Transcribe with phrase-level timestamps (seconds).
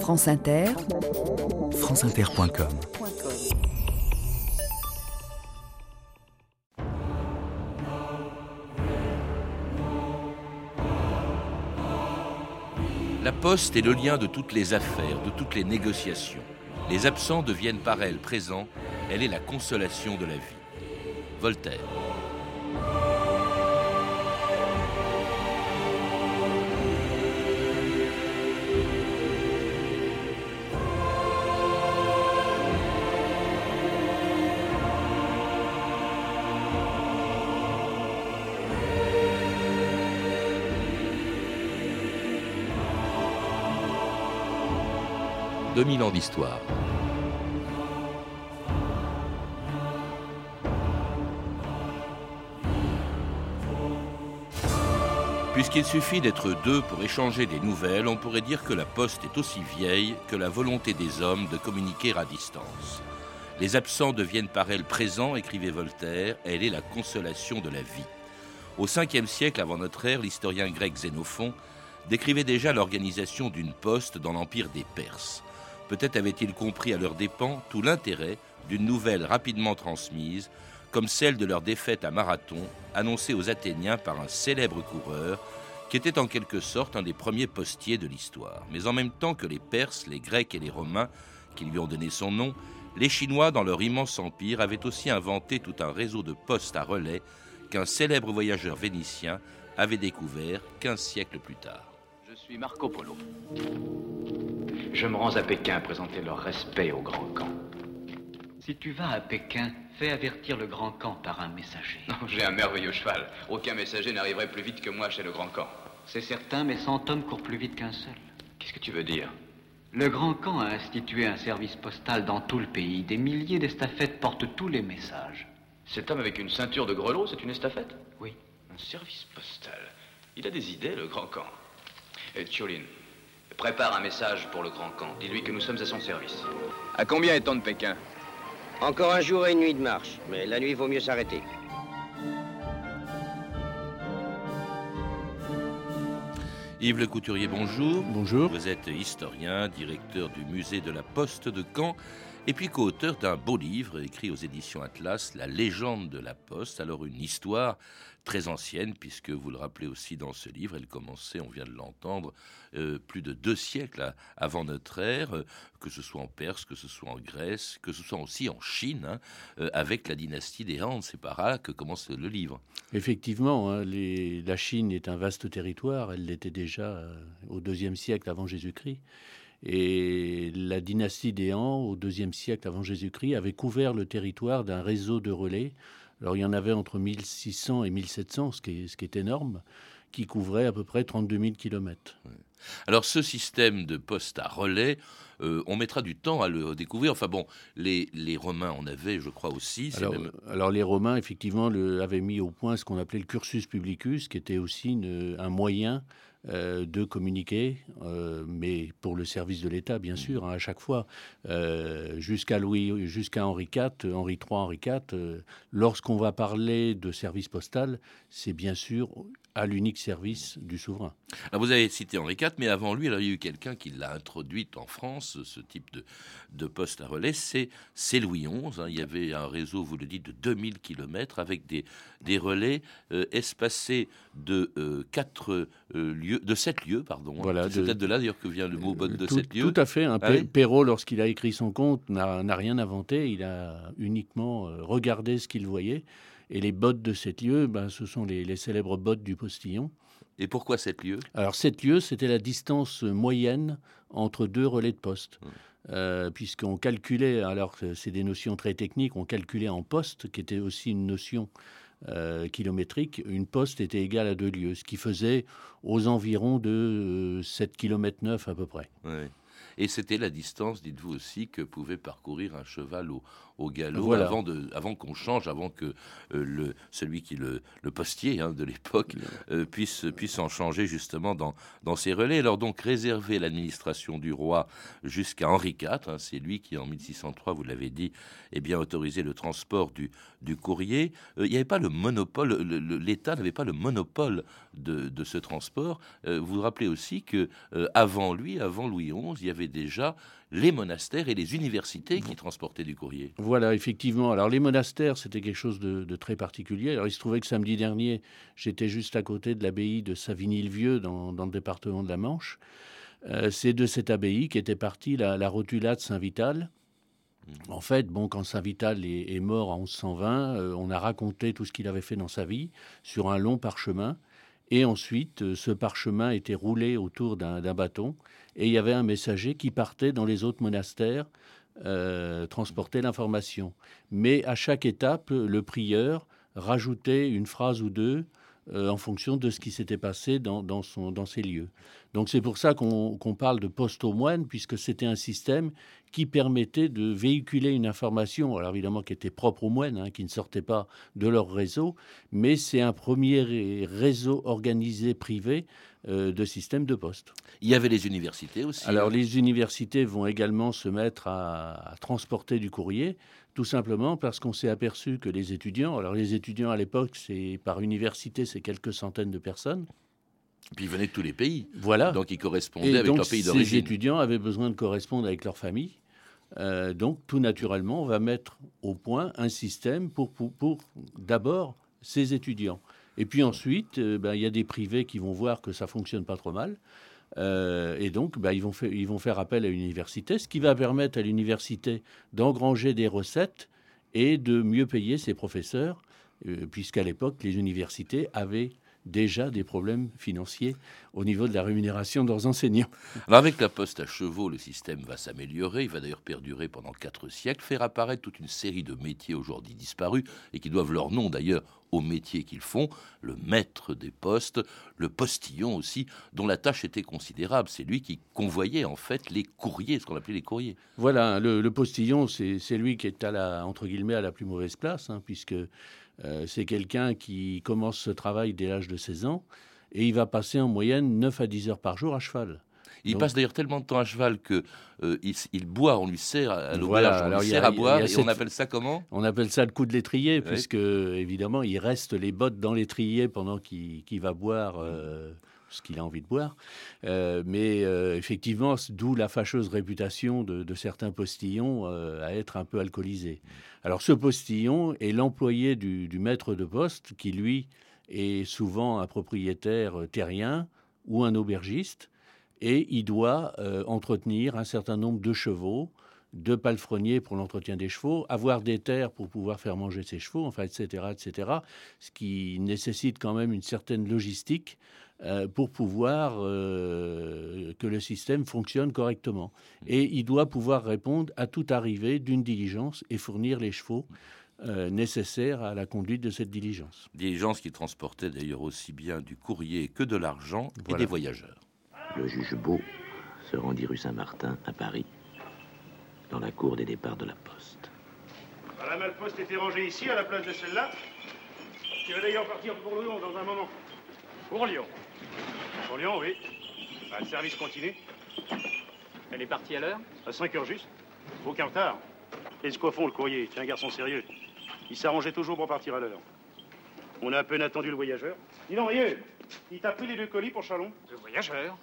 [0.00, 0.66] France Inter,
[1.72, 2.68] franceinter.com
[13.24, 16.42] La poste est le lien de toutes les affaires, de toutes les négociations.
[16.88, 18.68] Les absents deviennent par elle présents,
[19.10, 20.56] elle est la consolation de la vie.
[21.40, 21.80] Voltaire.
[45.76, 46.58] 2000 ans d'histoire.
[55.52, 59.36] Puisqu'il suffit d'être deux pour échanger des nouvelles, on pourrait dire que la poste est
[59.36, 63.02] aussi vieille que la volonté des hommes de communiquer à distance.
[63.60, 68.08] Les absents deviennent par elle présents, écrivait Voltaire, elle est la consolation de la vie.
[68.78, 71.52] Au 5e siècle avant notre ère, l'historien grec Xénophon
[72.08, 75.42] décrivait déjà l'organisation d'une poste dans l'empire des Perses.
[75.88, 80.50] Peut-être avaient-ils compris à leurs dépens tout l'intérêt d'une nouvelle rapidement transmise,
[80.90, 85.38] comme celle de leur défaite à Marathon, annoncée aux Athéniens par un célèbre coureur,
[85.88, 88.62] qui était en quelque sorte un des premiers postiers de l'histoire.
[88.72, 91.08] Mais en même temps que les Perses, les Grecs et les Romains,
[91.54, 92.54] qui lui ont donné son nom,
[92.96, 96.82] les Chinois, dans leur immense empire, avaient aussi inventé tout un réseau de postes à
[96.82, 97.22] relais
[97.70, 99.40] qu'un célèbre voyageur vénitien
[99.76, 101.92] avait découvert 15 siècles plus tard.
[102.28, 103.16] Je suis Marco Polo.
[104.96, 107.50] Je me rends à Pékin présenter leur respect au grand camp.
[108.60, 112.00] Si tu vas à Pékin, fais avertir le grand camp par un messager.
[112.28, 113.28] J'ai un merveilleux cheval.
[113.50, 115.68] Aucun messager n'arriverait plus vite que moi chez le grand camp.
[116.06, 118.14] C'est certain, mais 100 hommes courent plus vite qu'un seul.
[118.58, 119.30] Qu'est-ce que tu veux dire?
[119.92, 123.02] Le grand camp a institué un service postal dans tout le pays.
[123.02, 125.46] Des milliers d'estafettes portent tous les messages.
[125.84, 127.94] Cet homme avec une ceinture de grelots, c'est une estafette?
[128.18, 128.32] Oui.
[128.74, 129.78] Un service postal.
[130.36, 131.46] Il a des idées, le grand camp.
[132.34, 132.80] Et Tcholin,
[133.56, 135.14] prépare un message pour le grand camp.
[135.20, 136.42] Dis-lui que nous sommes à son service.
[136.96, 137.96] À combien est-on de Pékin
[138.80, 141.42] Encore un jour et une nuit de marche, mais la nuit vaut mieux s'arrêter.
[146.80, 148.02] Yves Le Couturier, bonjour.
[148.02, 148.50] Bonjour.
[148.50, 151.96] Vous êtes historien, directeur du musée de la Poste de Caen,
[152.48, 156.80] et puis co-auteur d'un beau livre écrit aux éditions Atlas, La légende de la Poste.
[156.80, 157.76] Alors une histoire
[158.24, 161.70] très ancienne, puisque vous le rappelez aussi dans ce livre, elle commençait, on vient de
[161.70, 162.34] l'entendre,
[162.74, 165.44] euh, plus de deux siècles avant notre ère, euh,
[165.80, 168.60] que ce soit en Perse, que ce soit en Grèce, que ce soit aussi en
[168.60, 169.20] Chine, hein,
[169.58, 171.00] euh, avec la dynastie des Han.
[171.02, 172.60] C'est par là que commence le livre.
[172.92, 176.12] Effectivement, hein, la Chine est un vaste territoire.
[176.12, 177.02] Elle l'était déjà
[177.48, 179.00] au deuxième siècle avant Jésus-Christ.
[179.68, 184.80] Et la dynastie des Han, au deuxième siècle avant Jésus-Christ, avait couvert le territoire d'un
[184.80, 185.72] réseau de relais
[186.20, 189.16] alors il y en avait entre 1600 et 1700, ce qui est, ce qui est
[189.16, 189.62] énorme,
[190.12, 192.16] qui couvrait à peu près 32 000 kilomètres.
[192.86, 194.98] Alors ce système de poste à relais,
[195.42, 197.12] euh, on mettra du temps à le découvrir.
[197.12, 197.46] Enfin bon,
[197.76, 199.92] les, les Romains en avaient, je crois aussi.
[199.98, 200.14] Alors,
[200.48, 204.28] alors, les Romains, effectivement, le, avaient mis au point ce qu'on appelait le cursus publicus,
[204.28, 206.02] qui était aussi une, un moyen euh,
[206.48, 211.06] de communiquer, euh, mais pour le service de l'État, bien sûr, hein, à chaque fois,
[211.48, 215.42] euh, jusqu'à Louis, jusqu'à Henri IV, Henri III, Henri IV.
[215.72, 217.98] Lorsqu'on va parler de service postal,
[218.30, 219.08] c'est bien sûr
[219.56, 221.14] à l'unique service du souverain.
[221.50, 223.88] Alors vous avez cité Henri IV, mais avant lui, il y a eu quelqu'un qui
[223.88, 226.04] l'a introduit en France, ce type de,
[226.52, 227.70] de poste à relais, c'est,
[228.20, 228.80] Louis XI.
[228.80, 228.86] Hein.
[228.88, 231.86] Il y avait un réseau, vous le dites, de 2000 km avec des,
[232.20, 232.82] des relais
[233.32, 234.70] espacés de,
[235.10, 237.32] quatre, lieux de sept lieux, pardon.
[237.38, 237.42] Hein.
[237.42, 239.72] Voilà, c'est peut-être de là d'ailleurs que vient le mot botte de tout, sept lieux.
[239.72, 240.04] Tout à fait.
[240.04, 243.30] Un ah Perrault, lorsqu'il a écrit son conte, n'a rien inventé.
[243.30, 246.04] Il a uniquement euh, regardé ce qu'il voyait.
[246.50, 249.90] Et les bottes de sept lieux, ben, ce sont les, célèbres bottes du postillon.
[250.38, 253.78] Et pourquoi sept lieues Alors sept lieues, c'était la distance moyenne
[254.10, 255.38] entre deux relais de poste.
[255.42, 255.50] Hum.
[255.90, 260.58] Euh, puisqu'on calculait, alors c'est des notions très techniques, on calculait en poste, qui était
[260.58, 261.48] aussi une notion
[262.08, 265.46] euh, kilométrique, une poste était égale à deux lieues, ce qui faisait
[265.82, 268.90] aux environs de 7 km 9 à peu près.
[269.78, 273.22] Et c'était la distance, dites-vous aussi, que pouvait parcourir un cheval au,
[273.58, 275.92] au galop avant, de, avant qu'on change, avant que euh,
[276.32, 279.16] le, celui qui le, le postier hein, de l'époque
[279.50, 282.38] euh, puisse, puisse en changer justement dans, dans ses relais.
[282.38, 284.68] Alors donc réserver l'administration du roi
[285.04, 288.12] jusqu'à Henri IV, hein, c'est lui qui en 1603, vous l'avez dit,
[288.52, 290.10] eh bien autorisé le transport du,
[290.42, 291.12] du courrier.
[291.38, 294.44] Euh, il n'y avait pas le monopole, l'État n'avait pas le monopole
[294.74, 296.00] de, de ce transport.
[296.24, 297.48] vous vous rappelez aussi que
[297.94, 300.16] avant lui, avant Louis XI, il y avait déjà
[300.56, 303.34] les monastères et les universités qui transportaient du courrier.
[303.36, 304.32] Voilà, effectivement.
[304.32, 306.92] Alors les monastères, c'était quelque chose de, très particulier.
[306.92, 308.22] Alors il se trouvait que samedi dernier,
[308.56, 312.58] j'étais juste à côté de l'abbaye de Savigny-le-Vieux, dans, le département de la Manche.
[313.26, 316.70] Euh, c'est de cette abbaye qu'était partie la, la rotula de Saint-Vital.
[317.46, 317.52] Mmh.
[317.72, 321.64] En fait, bon, quand Saint Vital est, mort en 1120, euh, on a raconté tout
[321.64, 322.70] ce qu'il avait fait dans sa vie
[323.02, 324.16] sur un long parchemin.
[324.70, 328.16] Et ensuite, euh, ce parchemin était roulé autour d'un bâton
[328.56, 331.26] et il y avait un messager qui partait dans les autres monastères
[331.84, 333.74] euh, transporter l'information.
[334.10, 338.24] Mais à chaque étape, le prieur rajoutait une phrase ou deux
[338.72, 341.68] euh, en fonction de ce qui s'était passé dans, dans, son, dans ces lieux.
[342.14, 345.70] Donc c'est pour ça qu'on parle de poste aux moines, puisque c'était un système
[346.10, 350.24] qui permettait de véhiculer une information, alors évidemment qui était propre aux moines, hein, qui
[350.24, 351.94] ne sortait pas de leur réseau,
[352.32, 355.66] mais c'est un premier réseau organisé privé
[356.06, 357.32] de système de poste.
[357.60, 358.84] Il y avait les universités aussi.
[358.86, 359.12] Alors hein.
[359.12, 363.16] les universités vont également se mettre à, à transporter du courrier
[363.56, 367.58] tout simplement parce qu'on s'est aperçu que les étudiants, alors les étudiants à l'époque, c'est
[367.64, 369.86] par université, c'est quelques centaines de personnes.
[370.76, 371.66] Puis ils venaient de tous les pays.
[371.74, 372.12] Voilà.
[372.12, 373.66] Donc ils correspondaient avec leur pays d'origine.
[373.66, 375.92] Ces étudiants avaient besoin de correspondre avec leur famille.
[376.58, 380.78] Euh, donc tout naturellement, on va mettre au point un système pour, pour,
[381.18, 382.80] d'abord ces étudiants.
[383.18, 385.86] Et puis ensuite, euh, ben, il y a des privés qui vont voir que ça
[385.86, 386.76] fonctionne pas trop mal.
[387.38, 390.74] Euh, et donc, bah, ils, vont ils vont faire appel à l'université, ce qui va
[390.74, 392.02] permettre à l'université
[392.32, 393.68] d'engranger des recettes
[394.14, 396.02] et de mieux payer ses professeurs,
[396.46, 398.70] euh, puisqu'à l'époque, les universités avaient
[399.06, 400.76] déjà des problèmes financiers
[401.14, 402.90] au niveau de la rémunération de leurs enseignants.
[403.28, 406.92] Alors avec la poste à chevaux, le système va s'améliorer, il va d'ailleurs perdurer pendant
[406.92, 411.10] quatre siècles, faire apparaître toute une série de métiers aujourd'hui disparus et qui doivent leur
[411.10, 411.62] nom d'ailleurs
[411.92, 412.88] aux métiers qu'ils font,
[413.20, 414.60] le maître des postes,
[414.96, 417.68] le postillon aussi, dont la tâche était considérable.
[417.68, 420.76] C'est lui qui convoyait en fait les courriers, ce qu'on appelait les courriers.
[420.96, 424.76] Voilà, le, postillon, c'est lui qui est à la, entre guillemets, à la plus mauvaise
[424.76, 425.54] place, hein, puisque
[426.24, 429.44] euh, c'est quelqu'un qui commence ce travail dès l'âge de 16 ans
[429.92, 432.62] et il va passer en moyenne 9 à 10 heures par jour à cheval.
[433.04, 434.64] Il passe d'ailleurs tellement de temps à cheval que
[435.02, 438.26] euh, il, boit, on lui sert à l'auberge, on lui sert à boire, et on
[438.26, 439.04] appelle ça comment?
[439.12, 443.28] On appelle ça le coup de l'étrier, puisque évidemment il reste les bottes dans l'étrier
[443.28, 444.76] pendant qu'il va boire.
[444.78, 445.32] Euh,
[445.70, 446.56] ce qu'il a envie de boire.
[447.02, 447.80] mais
[448.16, 453.40] effectivement, d'où la fâcheuse réputation de, certains postillons à être un peu alcoolisés.
[453.82, 457.68] Alors ce postillon est l'employé du, maître de poste qui, lui,
[458.08, 460.68] est souvent un propriétaire terrien
[461.06, 462.10] ou un aubergiste
[462.60, 465.90] et il doit euh, entretenir un certain nombre de chevaux,
[466.32, 470.44] de palefreniers pour l'entretien des chevaux, avoir des terres pour pouvoir faire manger ses chevaux,
[470.44, 471.50] enfin, etc., etc.,
[472.00, 474.78] ce qui nécessite quand même une certaine logistique
[475.22, 479.50] euh, pour pouvoir euh, que le système fonctionne correctement.
[479.86, 484.06] Et il doit pouvoir répondre à toute arrivée d'une diligence et fournir les chevaux
[484.66, 487.08] euh, nécessaires à la conduite de cette diligence.
[487.14, 491.60] Diligence qui transportait d'ailleurs aussi bien du courrier que de l'argent et des voyageurs.
[492.14, 492.78] Le juge Beau
[493.50, 495.06] se rendit rue Saint-Martin à Paris,
[496.28, 497.90] dans la cour des départs de la Poste.
[498.86, 500.90] La malposte était rangée ici, à la place de celle-là,
[502.04, 503.68] qui va d'ailleurs partir pour Lyon dans un moment.
[504.50, 504.84] Pour Lyon
[505.88, 506.36] pour Lyon, oui.
[507.10, 507.94] Bah, le service continue.
[509.32, 510.88] Elle est partie à l'heure À 5 heures juste.
[511.44, 511.98] Aucun retard.
[512.62, 514.24] Et ce fond, le courrier C'est un garçon sérieux.
[514.90, 516.20] Il s'arrangeait toujours pour partir à l'heure.
[517.22, 518.36] On a à peine attendu le voyageur.
[518.68, 519.18] Dis donc, voyez,
[519.70, 521.76] il t'a pris les deux colis pour Chalon Le voyageur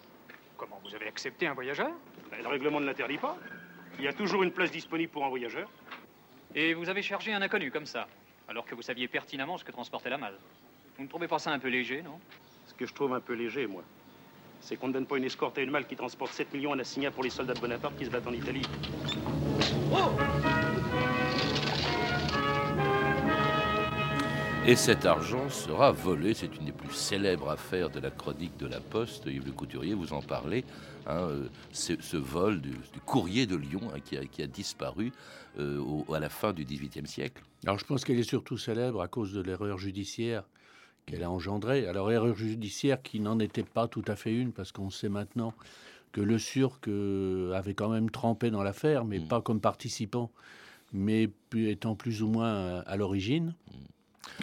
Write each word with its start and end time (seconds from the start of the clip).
Comment 0.58 0.80
vous 0.84 0.94
avez 0.96 1.08
accepté 1.08 1.48
un 1.48 1.54
voyageur 1.54 1.90
ben, 2.32 2.42
Le 2.42 2.48
règlement 2.48 2.80
ne 2.80 2.86
l'interdit 2.86 3.18
pas. 3.18 3.38
Il 3.98 4.06
y 4.06 4.08
a 4.08 4.14
toujours 4.14 4.44
une 4.44 4.52
place 4.52 4.72
disponible 4.72 5.12
pour 5.12 5.26
un 5.26 5.30
voyageur. 5.30 5.70
Et 6.56 6.74
vous 6.74 6.90
avez 6.90 7.02
chargé 7.02 7.34
un 7.34 7.42
inconnu 7.42 7.72
comme 7.72 7.86
ça, 7.86 8.08
alors 8.48 8.66
que 8.66 8.76
vous 8.76 8.82
saviez 8.82 9.08
pertinemment 9.08 9.58
ce 9.58 9.64
que 9.64 9.72
transportait 9.72 10.10
la 10.10 10.18
malle. 10.18 10.38
Vous 10.98 11.04
ne 11.04 11.08
trouvez 11.08 11.28
pas 11.28 11.40
ça 11.40 11.52
un 11.52 11.60
peu 11.60 11.70
léger, 11.70 12.02
non? 12.04 12.20
Ce 12.74 12.78
que 12.80 12.86
je 12.88 12.94
trouve 12.94 13.14
un 13.14 13.20
peu 13.20 13.34
léger, 13.34 13.68
moi, 13.68 13.84
c'est 14.60 14.78
qu'on 14.78 14.88
ne 14.88 14.94
donne 14.94 15.06
pas 15.06 15.18
une 15.18 15.26
escorte 15.26 15.58
à 15.60 15.62
une 15.62 15.70
malle 15.70 15.86
qui 15.86 15.96
transporte 15.96 16.34
7 16.34 16.54
millions 16.54 16.74
à 16.74 16.76
Nassigna 16.76 17.12
pour 17.12 17.24
les 17.24 17.30
soldats 17.30 17.54
de 17.54 17.60
Bonaparte 17.60 17.96
qui 17.98 18.06
se 18.06 18.10
battent 18.10 18.26
en 18.26 18.34
Italie. 18.34 18.64
Et 24.66 24.76
cet 24.76 25.06
argent 25.06 25.50
sera 25.50 25.92
volé. 25.92 26.34
C'est 26.34 26.56
une 26.56 26.66
des 26.66 26.72
plus 26.72 26.94
célèbres 26.94 27.50
affaires 27.50 27.90
de 27.90 28.00
la 28.00 28.10
chronique 28.10 28.58
de 28.58 28.66
la 28.66 28.80
Poste. 28.80 29.26
Yves 29.28 29.46
Le 29.46 29.52
Couturier, 29.52 29.94
vous 29.94 30.14
en 30.14 30.22
parlez. 30.22 30.64
Hein, 31.06 31.28
euh, 31.30 31.48
ce 31.74 32.18
vol 32.18 32.62
du, 32.62 32.72
courrier 33.06 33.46
de 33.46 33.58
Lyon 33.58 33.82
hein, 33.94 34.00
qui, 34.00 34.42
a, 34.42 34.48
disparu 34.48 35.12
euh, 35.60 35.82
à 36.14 36.20
la 36.20 36.30
fin 36.30 36.54
du 36.54 36.64
XVIIIe 36.64 37.08
siècle. 37.08 37.44
Alors 37.66 37.78
je 37.78 37.86
pense 37.86 38.06
qu'elle 38.06 38.18
est 38.18 38.24
surtout 38.24 38.58
célèbre 38.58 39.02
à 39.02 39.10
cause 39.10 39.34
de 39.34 39.42
l'erreur 39.42 39.78
judiciaire 39.78 40.44
qu'elle 41.06 41.24
a 41.24 41.30
engendrée. 41.30 41.88
Alors, 41.88 42.12
erreur 42.12 42.36
judiciaire 42.36 43.02
qui 43.02 43.20
n'en 43.20 43.40
était 43.40 43.64
pas 43.64 43.88
tout 43.88 44.04
à 44.08 44.16
fait 44.16 44.34
une, 44.34 44.52
parce 44.52 44.72
qu'on 44.72 44.90
sait 44.90 45.10
maintenant 45.10 45.54
que 46.12 46.22
le 46.22 46.38
Surc 46.38 46.88
euh, 46.88 47.54
avait 47.54 47.74
quand 47.74 47.90
même 47.90 48.10
trempé 48.10 48.52
dans 48.52 48.64
l'affaire, 48.64 49.04
mais 49.04 49.20
mm. 49.20 49.28
pas 49.28 49.42
comme 49.42 49.60
participant. 49.60 50.32
mais 50.94 51.30
étant 51.56 51.96
plus 51.96 52.22
ou 52.22 52.28
moins 52.28 52.82
à 52.82 52.96
l'origine. 52.98 53.56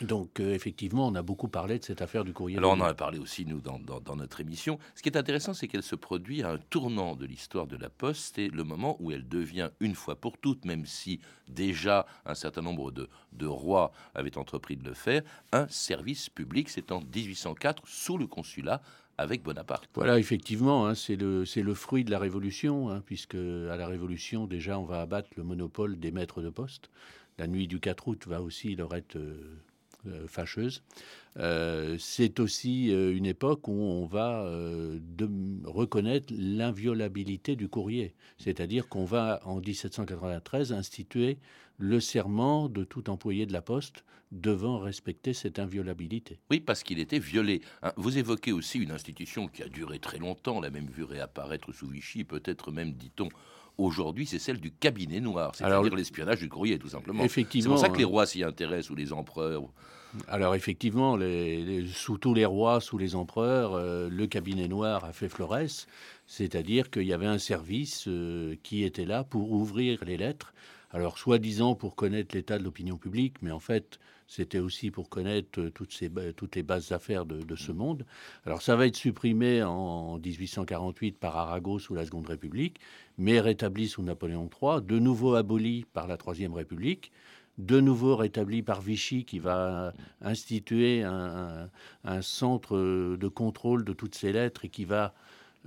Donc 0.02 0.40
euh, 0.40 0.54
effectivement, 0.54 1.06
on 1.06 1.14
a 1.14 1.22
beaucoup 1.22 1.48
parlé 1.48 1.78
de 1.78 1.84
cette 1.84 2.02
affaire 2.02 2.24
du 2.24 2.32
courrier. 2.32 2.58
Alors 2.58 2.72
on 2.72 2.80
en 2.80 2.84
a 2.84 2.94
parlé 2.94 3.18
aussi, 3.18 3.46
nous, 3.46 3.60
dans, 3.60 4.16
notre 4.16 4.40
émission. 4.40 4.78
Ce 4.94 5.02
qui 5.02 5.08
est 5.08 5.16
intéressant, 5.16 5.54
c'est 5.54 5.68
qu'elle 5.68 5.82
se 5.82 5.96
produit 5.96 6.42
à 6.42 6.50
un 6.50 6.58
tournant 6.58 7.16
de 7.16 7.26
l'histoire 7.26 7.66
de 7.66 7.76
la 7.76 7.90
Poste. 7.90 8.34
C'est 8.36 8.48
le 8.48 8.64
moment 8.64 8.96
où 9.00 9.10
elle 9.10 9.28
devient, 9.28 9.70
une 9.80 9.94
fois 9.94 10.16
pour 10.16 10.38
toutes, 10.38 10.64
même 10.64 10.86
si 10.86 11.20
déjà 11.48 12.06
un 12.24 12.34
certain 12.34 12.62
nombre 12.62 12.90
de, 12.92 13.08
rois 13.46 13.92
avaient 14.14 14.38
entrepris 14.38 14.76
de 14.76 14.84
le 14.84 14.94
faire, 14.94 15.22
un 15.52 15.66
service 15.68 16.28
public. 16.28 16.68
C'est 16.68 16.92
en 16.92 17.00
1804, 17.00 17.82
sous 17.86 18.18
le 18.18 18.26
consulat, 18.26 18.82
avec 19.18 19.42
Bonaparte. 19.42 19.88
Voilà, 19.94 20.18
effectivement, 20.18 20.86
hein, 20.86 20.94
c'est 20.94 21.16
le, 21.16 21.44
le, 21.54 21.74
fruit 21.74 22.04
de 22.04 22.10
la 22.10 22.18
Révolution, 22.18 22.90
hein, 22.90 23.02
puisque 23.04 23.34
à 23.34 23.76
la 23.76 23.86
Révolution, 23.86 24.46
déjà, 24.46 24.78
on 24.78 24.84
va 24.84 25.02
abattre 25.02 25.28
le 25.36 25.42
monopole 25.42 25.98
des 25.98 26.10
maîtres 26.10 26.40
de 26.40 26.48
poste. 26.48 26.90
La 27.38 27.46
nuit 27.46 27.66
du 27.66 27.80
4 27.80 28.08
août 28.08 28.26
va 28.26 28.42
aussi 28.42 28.76
leur 28.76 28.94
être 28.94 29.16
euh, 29.16 29.56
fâcheuse. 30.26 30.82
Euh, 31.38 31.96
c'est 31.98 32.40
aussi 32.40 32.92
euh, 32.92 33.14
une 33.14 33.26
époque 33.26 33.68
où 33.68 33.72
on 33.72 34.06
va 34.06 34.44
reconnaître 35.64 36.32
l'inviolabilité 36.36 37.56
du 37.56 37.68
courrier. 37.68 38.14
C'est-à-dire 38.38 38.88
qu'on 38.88 39.04
va, 39.04 39.40
en 39.44 39.60
1793, 39.60 40.72
instituer 40.72 41.38
le 41.78 42.00
serment 42.00 42.68
de 42.68 42.84
tout 42.84 43.08
employé 43.08 43.46
de 43.46 43.52
la 43.52 43.62
Poste 43.62 44.04
devant 44.32 44.78
respecter 44.78 45.32
cette 45.32 45.58
inviolabilité. 45.58 46.38
Oui, 46.50 46.60
parce 46.60 46.82
qu'il 46.82 47.00
était 47.00 47.18
violé. 47.18 47.62
Hein, 47.82 47.92
vous 47.96 48.16
évoquez 48.18 48.52
aussi 48.52 48.78
une 48.78 48.92
institution 48.92 49.48
qui 49.48 49.62
a 49.62 49.68
duré 49.68 49.98
très 49.98 50.18
longtemps, 50.18 50.58
on 50.58 50.60
l'a 50.60 50.70
même 50.70 50.88
vu 50.88 51.02
réapparaître 51.02 51.72
sous 51.72 51.88
Vichy, 51.88 52.24
peut-être 52.24 52.70
même, 52.70 52.92
dit-on, 52.92 53.28
aujourd'hui, 53.82 54.26
c'est 54.26 54.38
celle 54.38 54.60
du 54.60 54.70
cabinet 54.70 55.20
noir, 55.20 55.52
c'est-à-dire 55.54 55.94
l'espionnage 55.94 56.40
du 56.40 56.48
courrier, 56.48 56.78
tout 56.78 56.88
simplement. 56.88 57.24
C'est 57.28 57.64
pour 57.64 57.78
ça 57.78 57.88
que 57.88 57.98
les 57.98 58.04
rois 58.04 58.26
s'y 58.26 58.42
intéressent, 58.42 58.90
ou 58.90 58.94
les 58.94 59.12
empereurs. 59.12 59.62
Alors 60.28 60.54
effectivement, 60.54 61.18
sous 61.92 62.18
tous 62.18 62.34
les 62.34 62.44
rois, 62.44 62.80
sous 62.80 62.98
les 62.98 63.14
empereurs, 63.14 63.74
euh, 63.74 64.08
le 64.10 64.26
cabinet 64.26 64.66
noir 64.66 65.04
a 65.04 65.12
fait 65.12 65.28
florès, 65.28 65.86
c'est-à-dire 66.26 66.90
qu'il 66.90 67.04
y 67.04 67.12
avait 67.12 67.26
un 67.26 67.38
service 67.38 68.06
euh, 68.08 68.56
qui 68.62 68.82
était 68.82 69.04
là 69.04 69.22
pour 69.22 69.52
ouvrir 69.52 70.04
les 70.04 70.16
lettres. 70.16 70.52
Alors 70.90 71.18
soi-disant 71.18 71.76
pour 71.76 71.94
connaître 71.94 72.34
l'état 72.34 72.58
de 72.58 72.64
l'opinion 72.64 72.96
publique, 72.96 73.36
mais 73.42 73.52
en 73.52 73.60
fait 73.60 74.00
c'était 74.26 74.58
aussi 74.60 74.90
pour 74.90 75.08
connaître 75.08 75.60
euh, 75.60 75.70
toutes, 75.70 75.92
ces, 75.92 76.10
toutes 76.36 76.56
les 76.56 76.62
bases 76.62 76.92
affaires 76.92 77.26
de, 77.26 77.56
ce 77.56 77.72
monde. 77.72 78.04
Alors 78.46 78.62
ça 78.62 78.74
va 78.74 78.86
être 78.86 78.96
supprimé 78.96 79.62
en 79.62 80.18
1848 80.18 81.18
par 81.18 81.36
Arago 81.36 81.78
sous 81.78 81.94
la 81.94 82.04
Seconde 82.04 82.26
République, 82.26 82.80
mais 83.20 83.38
rétabli 83.38 83.86
sous 83.86 84.02
Napoléon 84.02 84.48
III, 84.60 84.80
de 84.80 84.98
nouveau 84.98 85.34
aboli 85.34 85.84
par 85.92 86.06
la 86.06 86.16
Troisième 86.16 86.54
République 86.54 87.12
de 87.58 87.78
nouveau 87.78 88.16
rétabli 88.16 88.62
par 88.62 88.80
Vichy 88.80 89.24
qui 89.24 89.38
va 89.38 89.92
instituer 90.22 91.02
un, 91.02 91.68
centre 92.22 92.76
de 93.16 93.28
contrôle 93.28 93.84
de 93.84 93.92
toutes 93.92 94.14
ces 94.14 94.32
lettres 94.32 94.64
et 94.64 94.70
qui 94.70 94.86
va, 94.86 95.12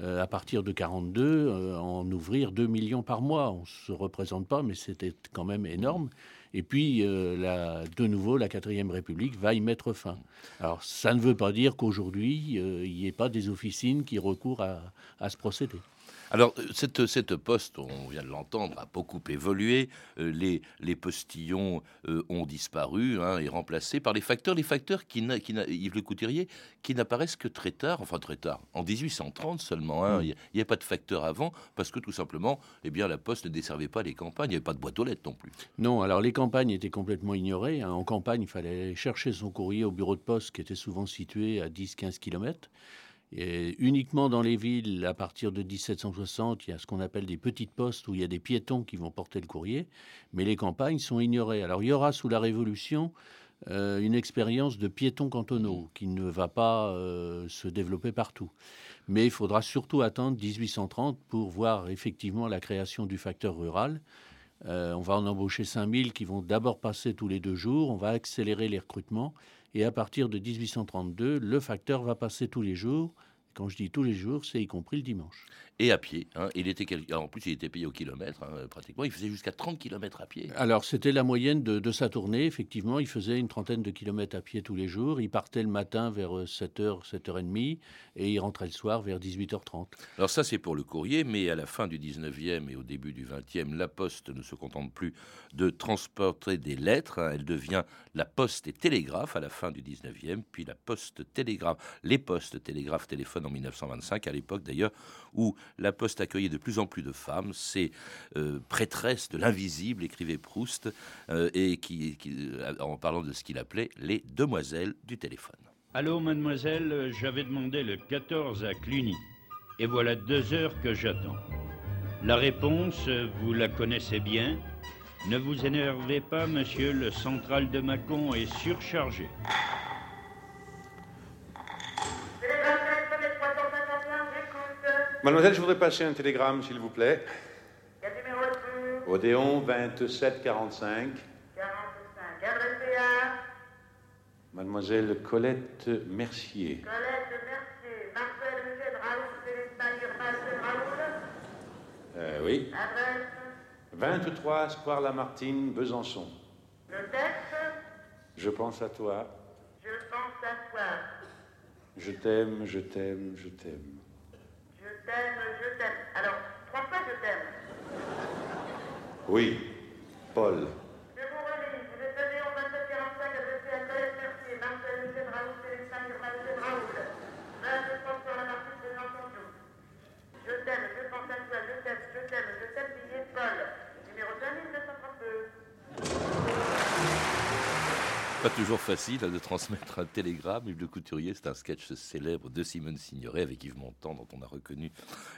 euh, 0.02 0.20
à 0.20 0.26
partir 0.26 0.64
de 0.64 0.72
42, 0.72 1.22
euh, 1.22 1.78
en 1.78 2.10
ouvrir 2.12 2.52
2 2.52 2.66
millions 2.66 3.04
par 3.04 3.22
mois. 3.22 3.52
On 3.52 3.62
ne 3.62 3.66
se 3.66 3.92
représente 3.92 4.48
pas, 4.48 4.64
mais 4.64 4.74
c'était 4.74 5.14
quand 5.34 5.46
même 5.46 5.68
énorme. 5.68 6.10
Et 6.56 6.64
puis, 6.64 7.02
euh, 7.04 7.84
de 7.96 8.08
nouveau, 8.08 8.38
la 8.38 8.50
quatrième 8.50 8.90
République 8.90 9.38
va 9.40 9.54
y 9.54 9.62
mettre 9.62 9.94
fin. 9.94 10.18
Alors, 10.60 10.84
ça 10.84 11.14
ne 11.14 11.20
veut 11.20 11.38
pas 11.38 11.52
dire 11.52 11.76
qu'aujourd'hui, 11.76 12.56
il 12.56 12.94
n'y 12.94 13.06
ait 13.06 13.12
pas 13.12 13.30
des 13.30 13.50
officines 13.50 14.04
qui 14.04 14.18
recourent 14.18 14.64
à 14.64 15.30
ce 15.30 15.38
procédé. 15.38 15.78
Alors, 16.34 16.56
euh, 16.58 16.64
cette, 16.74 17.06
cette 17.06 17.36
poste, 17.36 17.78
on 17.78 18.08
vient 18.08 18.24
de 18.24 18.28
l'entendre, 18.28 18.74
a 18.80 18.88
beaucoup 18.92 19.22
évolué. 19.30 19.90
Euh, 20.18 20.32
les, 20.32 20.64
les 20.80 20.96
postillons 20.96 21.84
euh, 22.08 22.24
ont 22.28 22.48
disparu 22.48 23.22
hein, 23.22 23.38
et 23.38 23.48
remplacés 23.48 24.00
par 24.00 24.14
les 24.14 24.22
facteurs. 24.22 24.56
Les 24.56 24.64
facteurs 24.64 25.06
qui, 25.06 25.28
qui 25.42 25.54
Yves 25.54 25.94
Le 25.94 26.02
Couturier, 26.02 26.48
qui 26.82 26.96
n'apparaissent 26.96 27.36
que 27.36 27.48
très 27.48 27.70
tard, 27.70 28.02
enfin 28.02 28.18
très 28.18 28.36
tard, 28.36 28.62
en 28.74 28.84
1830 28.84 29.62
seulement. 29.62 30.06
Hein. 30.06 30.24
Mm. 30.24 30.24
Il 30.24 30.36
n'y 30.56 30.62
a, 30.62 30.66
pas 30.66 30.76
de 30.76 30.84
facteurs 30.84 31.24
avant 31.24 31.54
parce 31.76 31.92
que 31.92 32.00
tout 32.00 32.12
simplement, 32.12 32.60
eh 32.84 32.90
bien, 32.90 33.08
la 33.08 33.20
poste 33.20 33.46
ne 33.46 33.52
desservait 33.52 33.88
pas 33.88 34.02
les 34.02 34.16
campagnes. 34.16 34.48
Il 34.48 34.50
n'y 34.50 34.56
avait 34.56 34.64
pas 34.64 34.74
de 34.74 34.80
boîte 34.80 34.98
aux 34.98 35.04
lettres 35.04 35.22
non 35.26 35.36
plus. 35.36 35.52
Non, 35.78 36.02
alors 36.02 36.20
les 36.20 36.34
campagnes 36.34 36.72
étaient 36.72 36.90
complètement 36.90 37.36
ignorées. 37.36 37.84
Hein. 37.84 37.92
En 37.92 38.04
campagne, 38.04 38.42
il 38.42 38.50
fallait 38.50 38.96
chercher 38.96 39.34
son 39.34 39.52
courrier 39.52 39.84
au 39.84 39.92
bureau 39.92 40.16
de 40.16 40.22
poste 40.22 40.50
qui 40.50 40.62
était 40.62 40.74
souvent 40.74 41.06
situé 41.06 41.62
à 41.62 41.70
10-15 41.70 42.18
km. 42.18 42.72
Et 43.36 43.76
uniquement 43.80 44.30
dans 44.30 44.44
les 44.44 44.56
villes, 44.56 45.06
à 45.08 45.16
partir 45.16 45.52
de 45.52 45.64
1760, 45.64 46.68
il 46.68 46.72
y 46.72 46.74
a 46.74 46.78
ce 46.78 46.86
qu'on 46.86 47.00
appelle 47.00 47.26
des 47.26 47.38
petites 47.38 47.72
postes 47.72 48.08
où 48.08 48.14
il 48.14 48.22
y 48.22 48.24
a 48.24 48.28
des 48.28 48.38
piétons 48.38 48.84
qui 48.84 48.96
vont 48.96 49.10
porter 49.10 49.42
le 49.42 49.48
courrier, 49.48 49.88
mais 50.34 50.46
les 50.46 50.56
campagnes 50.56 51.00
sont 51.00 51.20
ignorées. 51.20 51.64
Alors 51.64 51.82
il 51.82 51.88
y 51.88 51.92
aura 51.92 52.12
sous 52.12 52.30
la 52.30 52.40
Révolution 52.40 53.12
euh, 53.70 54.00
une 54.02 54.14
expérience 54.14 54.78
de 54.78 54.88
piétons 54.88 55.30
cantonaux 55.30 55.90
qui 55.96 56.06
ne 56.06 56.30
va 56.30 56.48
pas 56.48 56.90
euh, 56.90 57.48
se 57.50 57.68
développer 57.68 58.12
partout. 58.12 58.52
Mais 59.08 59.26
il 59.26 59.32
faudra 59.32 59.64
surtout 59.64 60.04
attendre 60.04 60.38
1830 60.38 61.18
pour 61.30 61.50
voir 61.50 61.90
effectivement 61.90 62.48
la 62.48 62.60
création 62.60 63.08
du 63.08 63.18
facteur 63.18 63.58
rural. 63.58 64.00
Euh, 64.66 64.94
on 64.94 65.02
va 65.02 65.16
en 65.16 65.26
embaucher 65.26 65.64
5000 65.64 66.14
qui 66.14 66.24
vont 66.24 66.42
d'abord 66.42 66.80
passer 66.80 67.16
tous 67.16 67.28
les 67.28 67.40
deux 67.40 67.56
jours, 67.56 67.90
on 67.90 67.98
va 67.98 68.10
accélérer 68.10 68.70
les 68.70 68.80
recrutements 68.80 69.34
et 69.74 69.84
à 69.84 69.92
partir 69.92 70.30
de 70.30 70.40
1832, 70.40 71.40
le 71.40 71.60
facteur 71.60 72.04
va 72.04 72.16
passer 72.16 72.48
tous 72.48 72.62
les 72.62 72.76
jours. 72.76 73.16
Quand 73.54 73.70
je 73.70 73.78
dis 73.78 73.90
tous 73.90 74.04
les 74.04 74.14
jours, 74.14 74.46
c'est 74.46 74.62
y 74.62 74.68
compris 74.68 74.98
le 74.98 75.04
dimanche 75.04 75.46
et 75.80 75.92
à 75.92 75.98
pied. 75.98 76.28
Hein. 76.36 76.50
Il 76.56 76.68
était 76.68 76.86
en 77.14 77.28
plus, 77.28 77.46
il 77.48 77.54
était 77.54 77.70
payé 77.70 77.86
au 77.86 77.92
kilomètre, 77.92 78.44
hein, 78.44 78.68
pratiquement. 78.70 79.04
Il 79.04 79.12
faisait 79.12 79.30
jusqu'à 79.30 79.52
30 79.52 79.80
kilomètres 79.80 80.22
à 80.22 80.26
pied. 80.26 80.52
Alors, 80.56 80.86
c'était 80.86 81.12
la 81.12 81.24
moyenne 81.24 81.64
de, 81.64 81.92
sa 81.92 82.10
tournée. 82.10 82.46
Effectivement, 82.46 83.00
il 83.00 83.08
faisait 83.08 83.40
une 83.40 83.48
trentaine 83.48 83.82
de 83.82 83.92
kilomètres 83.92 84.36
à 84.36 84.42
pied 84.42 84.62
tous 84.62 84.76
les 84.76 84.88
jours. 84.88 85.20
Il 85.20 85.30
partait 85.30 85.64
le 85.64 85.70
matin 85.70 86.12
vers 86.12 86.32
7h, 86.46 86.82
euh, 86.82 87.18
7h30 87.18 87.80
et 88.16 88.32
il 88.32 88.40
rentrait 88.40 88.66
le 88.66 88.72
soir 88.72 89.02
vers 89.02 89.20
18h30. 89.20 89.88
Alors, 90.18 90.30
ça, 90.30 90.44
c'est 90.44 90.60
pour 90.60 90.76
le 90.76 90.84
courrier, 90.84 91.24
mais 91.24 91.50
à 91.50 91.56
la 91.56 91.66
fin 91.66 91.88
du 91.88 91.98
19e 91.98 92.70
et 92.70 92.76
au 92.76 92.84
début 92.84 93.14
du 93.14 93.26
20e, 93.26 93.76
la 93.76 93.88
Poste 93.88 94.30
ne 94.30 94.42
se 94.42 94.56
contente 94.56 94.94
plus 94.94 95.14
de 95.54 95.70
transporter 95.70 96.58
des 96.58 96.76
lettres. 96.76 97.20
Hein. 97.20 97.32
Elle 97.34 97.46
devient 97.46 97.84
la 98.14 98.26
Poste 98.26 98.68
et 98.68 98.74
Télégraphe 98.74 99.36
à 99.36 99.40
la 99.40 99.50
fin 99.50 99.72
du 99.72 99.82
19e, 99.82 100.44
puis 100.52 100.66
la 100.66 100.76
Poste 100.76 101.24
Télégraphe, 101.34 102.00
les 102.04 102.20
Postes 102.20 102.64
Télégraphe 102.64 103.08
Téléphone 103.08 103.43
en 103.46 103.50
1925, 103.50 104.28
à 104.28 104.32
l'époque 104.32 104.64
d'ailleurs 104.64 104.92
où 105.34 105.56
la 105.78 105.92
Poste 105.92 106.22
accueillait 106.22 106.50
de 106.50 106.58
plus 106.58 106.80
en 106.80 106.86
plus 106.86 107.04
de 107.04 107.12
femmes, 107.12 107.54
ces 107.54 107.92
euh, 108.38 108.60
prêtresses 108.70 109.30
de 109.30 109.38
l'invisible, 109.38 110.04
écrivait 110.04 110.38
Proust, 110.38 110.94
euh, 111.30 111.50
et 111.54 111.78
qui, 111.78 112.18
euh, 112.28 112.74
en 112.80 112.98
parlant 112.98 113.22
de 113.22 113.34
ce 113.34 113.44
qu'il 113.44 113.58
appelait 113.58 113.90
les 113.98 114.24
demoiselles 114.26 114.94
du 115.04 115.18
téléphone. 115.18 115.60
Allô, 115.94 116.20
mademoiselle, 116.20 117.12
j'avais 117.20 117.44
demandé 117.44 117.84
le 117.84 117.98
14 117.98 118.66
à 118.66 118.74
Cluny, 118.74 119.16
et 119.80 119.86
voilà 119.86 120.16
deux 120.16 120.54
heures 120.54 120.80
que 120.82 120.94
j'attends. 120.94 121.36
La 122.24 122.36
réponse, 122.36 123.10
vous 123.42 123.54
la 123.54 123.68
connaissez 123.68 124.20
bien. 124.20 124.58
Ne 125.30 125.38
vous 125.38 125.66
énervez 125.66 126.20
pas, 126.20 126.48
monsieur, 126.48 126.92
le 126.92 127.12
central 127.12 127.70
de 127.70 127.80
Mâcon 127.80 128.34
est 128.34 128.52
surchargé. 128.60 129.28
Mademoiselle, 135.24 135.54
je 135.54 135.62
voudrais 135.62 135.80
passer 135.80 136.04
un 136.04 136.12
télégramme, 136.12 136.62
s'il 136.64 136.78
vous 136.82 136.90
plaît. 136.90 137.24
Quel 138.02 138.12
numéro 138.14 138.42
Odéon 139.08 139.62
2745. 139.62 141.12
45. 141.56 141.64
Adressé 142.44 142.96
à 142.98 143.36
Mademoiselle 144.54 145.22
Colette 145.24 145.88
Mercier. 146.10 146.82
Colette 146.82 147.42
Mercier. 147.46 148.12
Marcel 148.14 148.60
Eugène 148.68 149.00
Raoul, 149.02 149.24
Célestin 149.46 150.18
Marcel 150.18 150.60
Raoul. 150.62 151.14
Euh, 152.18 152.40
oui. 152.44 152.74
Adresse? 152.74 153.28
23 153.94 154.70
Square 154.72 155.00
Lamartine, 155.00 155.72
Besançon. 155.72 156.28
Le 156.90 156.98
texte? 157.10 157.56
Je 158.36 158.50
pense 158.50 158.82
à 158.82 158.90
toi. 158.90 159.26
Je 159.82 159.90
pense 160.10 160.44
à 160.44 160.70
toi. 160.70 160.84
Je 161.96 162.12
t'aime, 162.12 162.66
je 162.66 162.80
t'aime, 162.80 163.36
je 163.38 163.48
t'aime 163.48 164.03
t'aime, 165.06 165.40
je 165.62 165.70
t'aime. 165.78 166.00
Alors, 166.16 166.36
trois 166.68 166.84
fois 166.88 167.00
je 167.08 167.14
t'aime? 167.22 167.46
Oui, 169.28 169.46
Paul. 170.34 170.68
Je 171.16 171.22
vous 171.24 171.44
relis. 171.44 171.84
Vous 171.92 172.00
êtes 172.04 172.16
donné 172.16 172.40
en 172.44 172.52
2745 172.56 173.36
adressé 173.36 173.70
à 173.72 173.80
Colette 173.88 174.16
Mercier, 174.20 174.56
Marcel 174.60 174.96
Eugène 175.08 175.30
Raoul, 175.32 175.56
Célestin 175.64 176.04
Eugène 176.08 176.60
Raoul. 176.60 176.92
22 177.64 178.04
sur 178.04 178.36
la 178.36 178.44
marque 178.44 178.76
de 178.84 178.92
Jean 178.92 179.08
Je 180.44 180.52
t'aime, 180.66 180.86
je 180.96 181.04
pense 181.08 181.28
à 181.32 181.36
toi, 181.48 181.60
je 181.64 181.76
t'aime, 181.84 182.04
je 182.12 182.20
t'aime, 182.28 182.50
je 182.60 182.66
t'aime, 182.76 182.92
signé 183.00 183.24
Paul. 183.32 183.60
Numéro 184.12 184.32
2932. 184.40 185.48
Pas 188.44 188.50
toujours 188.50 188.82
facile 188.82 189.20
hein, 189.24 189.30
de 189.30 189.40
transmettre 189.40 190.00
un 190.00 190.06
télégramme. 190.06 190.68
Yves 190.68 190.82
Le 190.82 190.88
Couturier, 190.88 191.34
c'est 191.34 191.48
un 191.48 191.54
sketch 191.54 191.94
célèbre 191.94 192.50
de 192.50 192.62
Simone 192.62 192.98
Signoret 192.98 193.42
avec 193.42 193.64
Yves 193.64 193.78
Montand, 193.78 194.16
dont 194.16 194.28
on 194.34 194.42
a 194.42 194.46
reconnu 194.46 194.92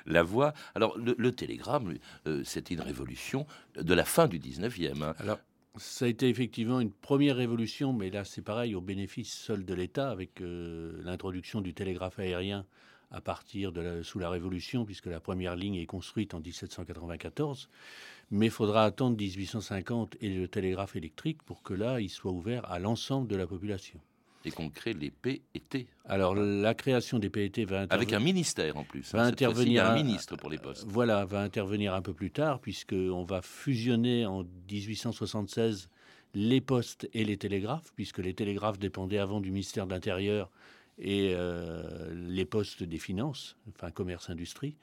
la 0.08 0.24
voix. 0.24 0.56
Alors, 0.74 0.98
le, 0.98 1.32
télégramme, 1.32 2.00
euh, 2.26 2.42
c'était 2.44 2.74
une 2.74 2.82
révolution 2.82 3.46
de 3.80 3.94
la 3.94 4.06
fin 4.06 4.28
du 4.28 4.40
19e. 4.40 5.04
Hein. 5.04 5.14
Alors, 5.20 5.38
ça 5.76 6.06
a 6.06 6.08
été 6.08 6.30
effectivement 6.30 6.80
une 6.80 6.90
première 6.90 7.36
révolution, 7.36 7.94
mais 7.94 8.10
là, 8.10 8.26
c'est 8.26 8.42
pareil, 8.42 8.74
au 8.74 8.82
bénéfice 8.82 9.32
seul 9.32 9.66
de 9.66 9.74
l'État, 9.76 10.10
avec 10.10 10.42
euh, 10.42 11.00
l'introduction 11.04 11.62
du 11.62 11.76
télégraphe 11.76 12.18
aérien 12.18 12.66
à 13.16 13.22
partir 13.22 13.72
de 13.72 13.82
la, 13.82 14.04
sous 14.04 14.20
la 14.20 14.30
Révolution, 14.30 14.86
puisque 14.86 15.08
la 15.08 15.20
première 15.20 15.56
ligne 15.56 15.76
est 15.76 15.86
construite 15.86 16.34
en 16.34 16.40
1794 16.40 17.70
mais 18.32 18.48
il 18.48 18.52
faudra 18.52 18.86
attendre 18.86 19.18
1850 19.18 20.18
et 20.22 20.30
le 20.30 20.48
télégraphe 20.48 20.96
électrique 20.96 21.44
pour 21.44 21.64
que 21.64 21.74
là, 21.74 22.00
il 22.00 22.10
soit 22.10 22.32
ouvert 22.32 22.70
à 22.72 22.80
l'ensemble 22.80 23.28
de 23.28 23.36
la 23.36 23.48
population. 23.48 24.00
Et 24.46 24.52
qu'on 24.52 24.70
crée 24.70 24.94
les 24.94 25.10
PET. 25.10 25.88
Alors 26.06 26.36
la 26.36 26.76
création 26.76 27.18
des 27.18 27.32
PET 27.32 27.66
va 27.66 27.82
intervenir 27.82 27.94
avec 27.94 28.14
un 28.14 28.20
ministère 28.20 28.78
en 28.78 28.84
plus. 28.84 29.12
Va 29.12 29.24
intervenir 29.24 29.86
un 29.86 29.96
ministre 29.96 30.36
pour 30.36 30.52
les 30.52 30.60
postes. 30.60 30.86
Voilà, 30.88 31.26
va 31.26 31.42
intervenir 31.42 31.96
un 31.96 32.02
peu 32.04 32.14
plus 32.14 32.30
tard 32.30 32.60
puisque 32.60 32.94
on 32.94 33.24
va 33.24 33.42
fusionner 33.42 34.26
en 34.28 34.44
1876 34.70 35.90
les 36.36 36.62
postes 36.62 37.10
et 37.14 37.24
les 37.26 37.38
télégraphes, 37.38 37.92
puisque 37.96 38.20
les 38.20 38.36
télégraphes 38.36 38.78
dépendaient 38.78 39.18
avant 39.18 39.40
du 39.40 39.50
ministère 39.50 39.88
de 39.88 39.94
l'Intérieur 39.94 40.52
et 40.98 41.34
euh, 41.34 42.14
les 42.14 42.46
postes 42.46 42.84
des 42.84 43.00
finances, 43.00 43.58
enfin 43.70 43.92
commerce-industrie. 43.92 44.76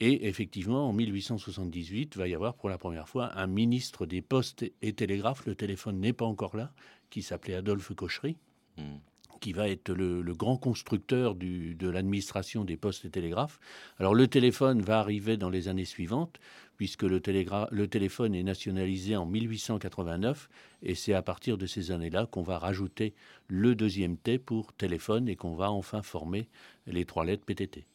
Et 0.00 0.28
effectivement, 0.28 0.88
en 0.88 0.92
1878, 0.92 2.16
va 2.16 2.28
y 2.28 2.34
avoir 2.34 2.54
pour 2.54 2.68
la 2.68 2.78
première 2.78 3.08
fois 3.08 3.36
un 3.36 3.48
ministre 3.48 4.06
des 4.06 4.22
Postes 4.22 4.64
et 4.80 4.92
Télégraphes. 4.92 5.44
Le 5.46 5.56
téléphone 5.56 5.98
n'est 5.98 6.12
pas 6.12 6.24
encore 6.24 6.56
là, 6.56 6.72
qui 7.10 7.22
s'appelait 7.22 7.54
Adolphe 7.54 7.92
Cochery, 7.94 8.36
hmm. 8.76 8.98
Qui 9.48 9.54
va 9.54 9.70
être 9.70 9.94
le, 9.94 10.34
grand 10.34 10.58
constructeur 10.58 11.34
de 11.34 11.88
l'administration 11.88 12.66
des 12.66 12.76
Postes 12.76 13.06
et 13.06 13.10
Télégraphes. 13.10 13.58
Alors 13.98 14.14
le 14.14 14.28
téléphone 14.28 14.82
va 14.82 14.98
arriver 14.98 15.38
dans 15.38 15.48
les 15.48 15.68
années 15.68 15.86
suivantes, 15.86 16.38
puisque 16.76 17.04
le, 17.04 17.22
le 17.70 17.86
téléphone 17.88 18.34
est 18.34 18.42
nationalisé 18.42 19.16
en 19.16 19.24
1889, 19.24 20.50
et 20.82 20.94
c'est 20.94 21.14
à 21.14 21.22
partir 21.22 21.56
de 21.56 21.64
ces 21.64 21.92
années-là 21.92 22.26
qu'on 22.26 22.42
va 22.42 22.58
rajouter 22.58 23.14
le 23.46 23.74
deuxième 23.74 24.18
T 24.18 24.38
pour 24.38 24.74
téléphone 24.74 25.30
et 25.30 25.36
qu'on 25.36 25.54
va 25.54 25.70
enfin 25.70 26.02
former 26.02 26.50
les 26.86 27.06
trois 27.06 27.24
lettres 27.24 27.46
PTT 27.46 27.86